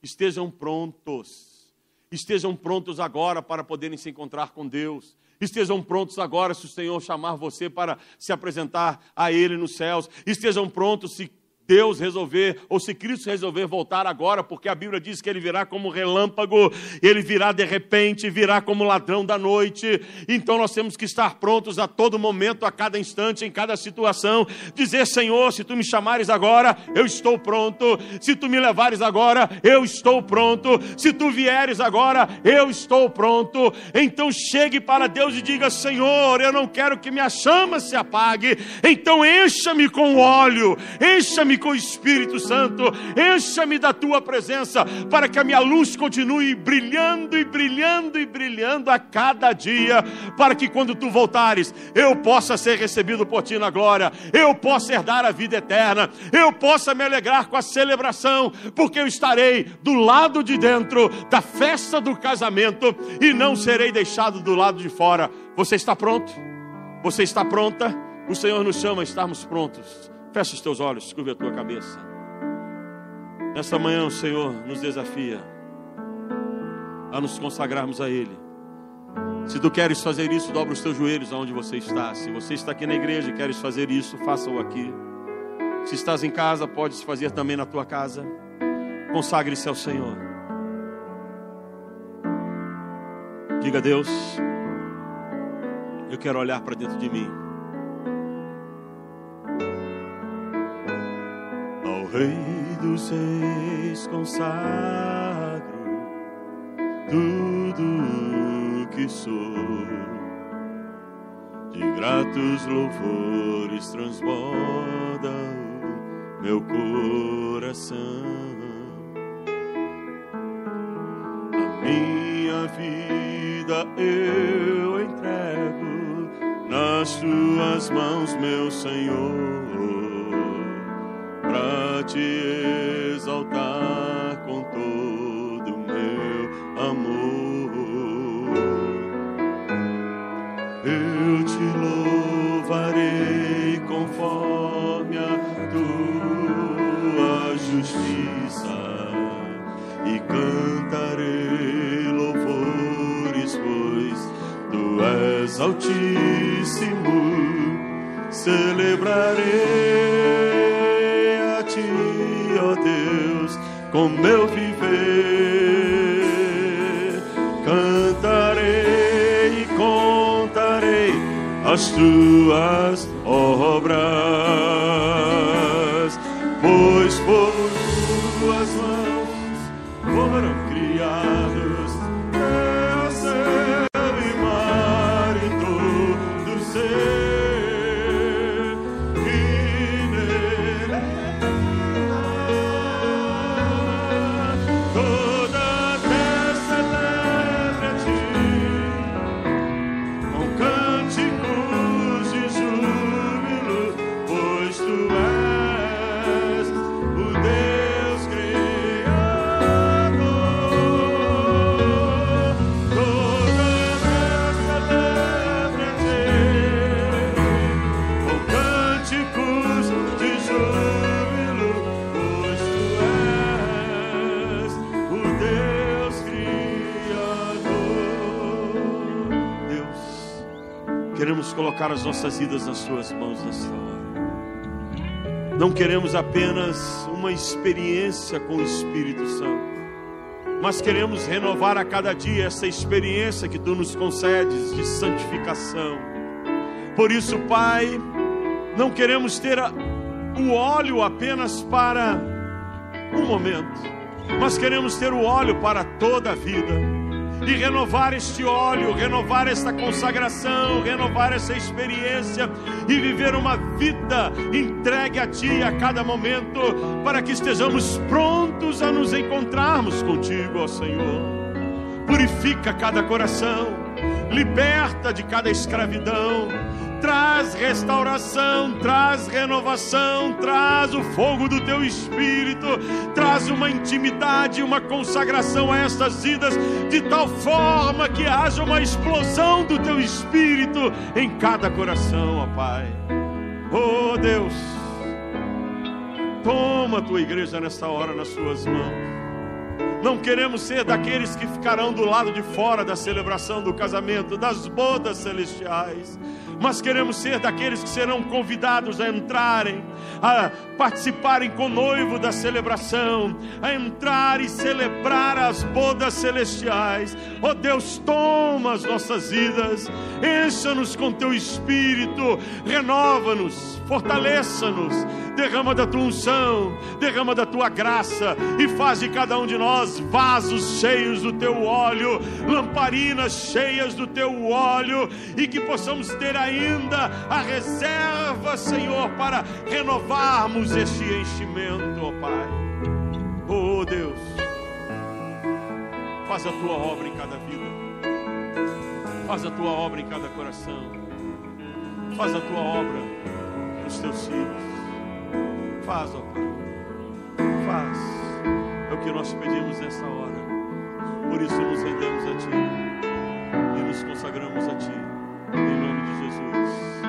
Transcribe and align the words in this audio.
estejam 0.00 0.48
prontos, 0.48 1.74
estejam 2.08 2.54
prontos 2.54 3.00
agora 3.00 3.42
para 3.42 3.64
poderem 3.64 3.98
se 3.98 4.10
encontrar 4.10 4.52
com 4.52 4.68
Deus, 4.68 5.16
estejam 5.40 5.82
prontos 5.82 6.20
agora 6.20 6.54
se 6.54 6.64
o 6.64 6.68
Senhor 6.68 7.00
chamar 7.02 7.34
você 7.34 7.68
para 7.68 7.98
se 8.16 8.32
apresentar 8.32 9.04
a 9.16 9.32
Ele 9.32 9.56
nos 9.56 9.74
céus, 9.74 10.08
estejam 10.24 10.70
prontos 10.70 11.16
se 11.16 11.32
Deus 11.66 12.00
resolver, 12.00 12.60
ou 12.68 12.80
se 12.80 12.94
Cristo 12.94 13.30
resolver 13.30 13.66
voltar 13.66 14.06
agora, 14.06 14.42
porque 14.42 14.68
a 14.68 14.74
Bíblia 14.74 15.00
diz 15.00 15.22
que 15.22 15.30
ele 15.30 15.40
virá 15.40 15.64
como 15.64 15.88
relâmpago, 15.88 16.72
ele 17.00 17.22
virá 17.22 17.52
de 17.52 17.64
repente, 17.64 18.28
virá 18.28 18.60
como 18.60 18.84
ladrão 18.84 19.24
da 19.24 19.38
noite. 19.38 20.00
Então 20.28 20.58
nós 20.58 20.72
temos 20.72 20.96
que 20.96 21.04
estar 21.04 21.36
prontos 21.36 21.78
a 21.78 21.86
todo 21.86 22.18
momento, 22.18 22.66
a 22.66 22.72
cada 22.72 22.98
instante, 22.98 23.44
em 23.44 23.50
cada 23.50 23.76
situação, 23.76 24.46
dizer: 24.74 25.06
Senhor, 25.06 25.52
se 25.52 25.64
tu 25.64 25.76
me 25.76 25.84
chamares 25.84 26.28
agora, 26.28 26.76
eu 26.94 27.06
estou 27.06 27.38
pronto. 27.38 27.98
Se 28.20 28.34
tu 28.34 28.48
me 28.48 28.58
levares 28.58 29.00
agora, 29.00 29.48
eu 29.62 29.84
estou 29.84 30.22
pronto. 30.22 30.80
Se 30.96 31.12
tu 31.12 31.30
vieres 31.30 31.80
agora, 31.80 32.28
eu 32.44 32.68
estou 32.68 33.08
pronto. 33.08 33.72
Então 33.94 34.30
chegue 34.32 34.80
para 34.80 35.06
Deus 35.06 35.34
e 35.34 35.42
diga: 35.42 35.70
Senhor, 35.70 36.40
eu 36.40 36.52
não 36.52 36.66
quero 36.66 36.98
que 36.98 37.10
minha 37.10 37.30
chama 37.30 37.80
se 37.80 37.96
apague. 37.96 38.58
Então 38.82 39.24
encha-me 39.24 39.88
com 39.88 40.16
óleo, 40.16 40.76
encha-me 41.00 41.51
Encha-me 41.52 41.58
com 41.58 41.70
o 41.70 41.74
Espírito 41.74 42.40
Santo, 42.40 42.84
encha-me 43.16 43.78
da 43.78 43.92
tua 43.92 44.22
presença, 44.22 44.84
para 45.10 45.28
que 45.28 45.38
a 45.38 45.44
minha 45.44 45.58
luz 45.58 45.96
continue 45.96 46.54
brilhando 46.54 47.36
e 47.36 47.44
brilhando 47.44 48.18
e 48.18 48.24
brilhando 48.24 48.90
a 48.90 48.98
cada 48.98 49.52
dia, 49.52 50.02
para 50.36 50.54
que 50.54 50.68
quando 50.68 50.94
tu 50.94 51.10
voltares, 51.10 51.74
eu 51.94 52.16
possa 52.16 52.56
ser 52.56 52.78
recebido 52.78 53.26
por 53.26 53.42
ti 53.42 53.58
na 53.58 53.70
glória, 53.70 54.12
eu 54.32 54.54
possa 54.54 54.94
herdar 54.94 55.24
a 55.24 55.30
vida 55.30 55.56
eterna, 55.56 56.08
eu 56.32 56.52
possa 56.52 56.94
me 56.94 57.04
alegrar 57.04 57.48
com 57.48 57.56
a 57.56 57.62
celebração, 57.62 58.50
porque 58.74 58.98
eu 58.98 59.06
estarei 59.06 59.64
do 59.82 59.94
lado 59.94 60.42
de 60.42 60.56
dentro 60.56 61.10
da 61.28 61.42
festa 61.42 62.00
do 62.00 62.16
casamento 62.16 62.96
e 63.20 63.32
não 63.34 63.56
serei 63.56 63.92
deixado 63.92 64.40
do 64.40 64.54
lado 64.54 64.78
de 64.78 64.88
fora. 64.88 65.30
Você 65.56 65.74
está 65.74 65.94
pronto? 65.94 66.32
Você 67.02 67.22
está 67.22 67.44
pronta? 67.44 67.94
O 68.28 68.34
Senhor 68.34 68.62
nos 68.64 68.76
chama 68.76 69.02
a 69.02 69.04
estarmos 69.04 69.44
prontos. 69.44 70.12
Fecha 70.32 70.54
os 70.54 70.60
teus 70.60 70.80
olhos, 70.80 71.12
curva 71.12 71.32
a 71.32 71.34
tua 71.34 71.52
cabeça. 71.52 71.98
Nesta 73.54 73.78
manhã 73.78 74.06
o 74.06 74.10
Senhor 74.10 74.52
nos 74.66 74.80
desafia 74.80 75.40
a 77.12 77.20
nos 77.20 77.38
consagrarmos 77.38 78.00
a 78.00 78.08
Ele. 78.08 78.40
Se 79.46 79.60
tu 79.60 79.70
queres 79.70 80.02
fazer 80.02 80.32
isso, 80.32 80.50
dobra 80.50 80.72
os 80.72 80.80
teus 80.80 80.96
joelhos 80.96 81.32
aonde 81.32 81.52
você 81.52 81.76
está. 81.76 82.14
Se 82.14 82.30
você 82.30 82.54
está 82.54 82.72
aqui 82.72 82.86
na 82.86 82.94
igreja 82.94 83.28
e 83.28 83.34
queres 83.34 83.58
fazer 83.58 83.90
isso, 83.90 84.16
faça-o 84.18 84.58
aqui. 84.58 84.90
Se 85.84 85.94
estás 85.96 86.24
em 86.24 86.30
casa, 86.30 86.66
podes 86.66 87.02
fazer 87.02 87.30
também 87.32 87.56
na 87.56 87.66
tua 87.66 87.84
casa. 87.84 88.24
Consagre-se 89.12 89.68
ao 89.68 89.74
Senhor. 89.74 90.16
Diga 93.60 93.78
a 93.78 93.80
Deus, 93.82 94.08
eu 96.10 96.18
quero 96.18 96.38
olhar 96.38 96.60
para 96.62 96.74
dentro 96.74 96.96
de 96.96 97.10
mim. 97.10 97.41
Rei 102.12 102.76
dos 102.82 103.08
Reis 103.08 104.06
consagro 104.06 105.62
tudo 107.08 108.86
que 108.90 109.08
sou, 109.08 109.32
de 111.70 111.80
gratos 111.96 112.66
louvores 112.66 113.90
transborda 113.92 115.32
meu 116.42 116.60
coração. 116.60 117.96
A 121.54 121.80
minha 121.80 122.66
vida 122.76 123.86
eu 123.96 125.00
entrego 125.02 126.68
nas 126.68 127.16
tuas 127.16 127.88
mãos, 127.88 128.36
meu 128.36 128.70
Senhor 128.70 129.61
te 132.12 133.12
exaltar 133.14 134.36
com 134.44 134.62
todo 134.64 135.74
o 135.74 135.78
meu 135.78 136.50
amor. 136.90 137.70
Eu 140.84 141.42
te 141.44 141.64
louvarei 142.68 143.80
conforme 143.88 145.16
a 145.16 145.38
tua 145.72 147.56
justiça 147.56 148.76
e 150.04 150.20
cantarei 150.20 152.12
louvores, 152.12 153.56
pois 153.56 154.28
tu 154.70 155.02
és 155.02 155.58
altíssimo. 155.60 157.22
Celebrarei 158.30 160.11
com 163.92 164.08
meu 164.08 164.48
viver. 164.48 164.72
Cantarei 167.64 169.62
e 169.62 169.66
contarei 169.76 171.12
as 171.64 171.90
tuas 171.90 173.08
obras, 173.24 174.31
colocar 231.82 231.92
as 231.92 232.04
nossas 232.04 232.38
vidas 232.38 232.66
nas 232.66 232.78
Suas 232.78 233.10
mãos 233.12 233.42
nesta 233.42 233.68
hora. 233.72 234.02
Não 235.58 235.72
queremos 235.72 236.14
apenas 236.14 237.08
uma 237.12 237.32
experiência 237.32 238.38
com 238.38 238.56
o 238.56 238.62
Espírito 238.62 239.26
Santo, 239.26 239.72
mas 240.62 240.80
queremos 240.80 241.26
renovar 241.26 241.76
a 241.76 241.84
cada 241.84 242.14
dia 242.14 242.46
essa 242.46 242.66
experiência 242.66 243.48
que 243.48 243.58
Tu 243.58 243.74
nos 243.74 243.96
concedes 243.96 244.74
de 244.74 244.86
santificação. 244.86 245.98
Por 246.94 247.10
isso, 247.10 247.38
Pai, 247.40 248.00
não 248.76 248.90
queremos 248.90 249.38
ter 249.38 249.58
o 249.58 250.52
óleo 250.52 251.02
apenas 251.02 251.62
para 251.62 252.20
um 253.12 253.26
momento, 253.26 253.80
mas 254.38 254.56
queremos 254.56 254.96
ter 254.96 255.12
o 255.12 255.22
óleo 255.22 255.56
para 255.60 255.82
toda 255.84 256.30
a 256.30 256.34
vida. 256.34 257.01
E 257.46 257.54
renovar 257.56 258.14
este 258.14 258.44
óleo, 258.44 258.92
renovar 258.92 259.48
esta 259.48 259.72
consagração, 259.72 260.82
renovar 260.82 261.32
essa 261.32 261.52
experiência 261.52 262.48
e 262.88 263.00
viver 263.00 263.34
uma 263.34 263.56
vida 263.56 264.32
entregue 264.52 265.18
a 265.18 265.26
Ti 265.26 265.62
a 265.62 265.72
cada 265.72 266.04
momento, 266.04 266.60
para 267.04 267.20
que 267.20 267.32
estejamos 267.32 267.98
prontos 268.08 268.80
a 268.80 268.92
nos 268.92 269.12
encontrarmos 269.12 270.02
contigo, 270.02 270.60
ó 270.60 270.66
Senhor. 270.68 271.22
Purifica 272.06 272.72
cada 272.74 273.02
coração, 273.02 273.68
liberta 274.30 275.12
de 275.12 275.22
cada 275.24 275.50
escravidão, 275.50 276.48
traz 277.02 277.52
restauração, 277.54 278.78
traz 278.78 279.26
renovação, 279.26 280.34
traz 280.34 280.94
o 280.94 281.02
fogo 281.02 281.48
do 281.48 281.60
teu 281.64 281.84
espírito, 281.84 282.78
traz 283.12 283.50
uma 283.50 283.68
intimidade, 283.68 284.62
uma 284.62 284.80
consagração 284.80 285.72
a 285.72 285.78
estas 285.78 286.22
vidas, 286.22 286.54
de 286.88 287.00
tal 287.02 287.28
forma 287.28 288.08
que 288.08 288.24
haja 288.24 288.62
uma 288.62 288.80
explosão 288.80 289.64
do 289.64 289.78
teu 289.80 290.00
espírito 290.00 290.92
em 291.16 291.36
cada 291.38 291.68
coração, 291.68 292.38
ó 292.38 292.46
Pai. 292.54 292.86
Oh 293.72 294.16
Deus, 294.16 294.54
toma 296.44 296.98
a 296.98 297.02
tua 297.02 297.20
igreja 297.20 297.60
nesta 297.60 297.88
hora 297.88 298.14
nas 298.14 298.28
suas 298.28 298.64
mãos. 298.64 299.12
Não 300.02 300.18
queremos 300.18 300.62
ser 300.62 300.82
daqueles 300.82 301.36
que 301.36 301.46
ficarão 301.46 301.92
do 301.92 302.04
lado 302.04 302.32
de 302.32 302.42
fora 302.42 302.84
da 302.84 302.96
celebração 302.96 303.62
do 303.62 303.72
casamento, 303.72 304.36
das 304.36 304.66
bodas 304.66 305.18
celestiais, 305.18 306.18
mas 306.60 306.80
queremos 306.80 307.16
ser 307.16 307.38
daqueles 307.38 307.82
que 307.82 307.88
serão 307.88 308.22
convidados 308.22 309.00
a 309.00 309.08
entrarem, 309.08 309.84
a 310.20 310.50
participarem 310.76 311.50
com 311.50 311.66
o 311.66 311.68
noivo 311.68 312.18
da 312.18 312.32
celebração, 312.32 313.36
a 313.60 313.72
entrar 313.74 314.40
e 314.40 314.48
celebrar 314.48 315.38
as 315.38 315.62
bodas 315.62 316.14
celestiais. 316.14 317.16
Oh 317.40 317.54
Deus, 317.54 317.98
toma 318.04 318.72
as 318.72 318.84
nossas 318.84 319.30
vidas, 319.30 319.90
encha-nos 320.22 320.96
com 320.96 321.12
teu 321.12 321.32
espírito, 321.32 322.38
renova-nos, 322.64 323.80
fortaleça-nos, 323.86 324.94
derrama 325.36 325.74
da 325.74 325.86
tua 325.86 326.00
unção, 326.00 326.76
derrama 326.98 327.34
da 327.34 327.46
tua 327.46 327.68
graça 327.68 328.36
e 328.58 328.68
faz 328.68 329.00
de 329.00 329.08
cada 329.08 329.38
um 329.38 329.46
de 329.46 329.56
nós 329.56 329.98
vasos 329.98 330.80
cheios 330.80 331.22
do 331.22 331.32
teu 331.32 331.64
óleo, 331.64 332.20
lamparinas 332.46 333.50
cheias 333.50 333.94
do 333.94 334.06
teu 334.06 334.50
óleo 334.50 335.08
e 335.36 335.46
que 335.46 335.60
possamos 335.60 336.08
ter 336.14 336.36
ainda 336.42 337.10
a 337.28 337.40
reserva, 337.40 338.56
Senhor, 338.56 339.08
para 339.10 339.44
renovarmos 339.68 340.74
este 340.74 341.04
enchimento, 341.04 342.00
ó 342.00 342.12
Pai. 342.20 342.48
Oh 343.48 343.84
Deus, 343.84 344.18
faz 346.26 346.46
a 346.46 346.52
tua 346.52 346.72
obra 346.72 347.08
em 347.08 347.16
cada 347.16 347.36
vida, 347.36 347.66
faz 349.26 349.44
a 349.44 349.50
tua 349.50 349.70
obra 349.70 350.00
em 350.00 350.06
cada 350.06 350.28
coração, 350.28 350.90
faz 352.16 352.34
a 352.34 352.40
tua 352.40 352.60
obra 352.60 353.00
nos 353.84 353.98
teus 353.98 354.26
filhos. 354.26 354.72
Faz, 355.84 356.14
ó 356.14 356.20
Pai. 356.20 356.42
Faz. 357.66 357.98
É 358.90 358.94
o 358.94 358.98
que 358.98 359.10
nós 359.10 359.32
pedimos 359.34 359.80
nessa 359.80 360.04
hora. 360.06 360.32
Por 361.28 361.42
isso 361.42 361.60
nos 361.60 361.82
rendemos 361.82 362.24
a 362.24 362.36
Ti 362.36 362.48
e 363.78 363.82
nos 363.82 364.02
consagramos 364.04 364.68
a 364.68 364.74
Ti. 364.76 364.92
Em 365.54 365.91
Deus. 366.52 367.01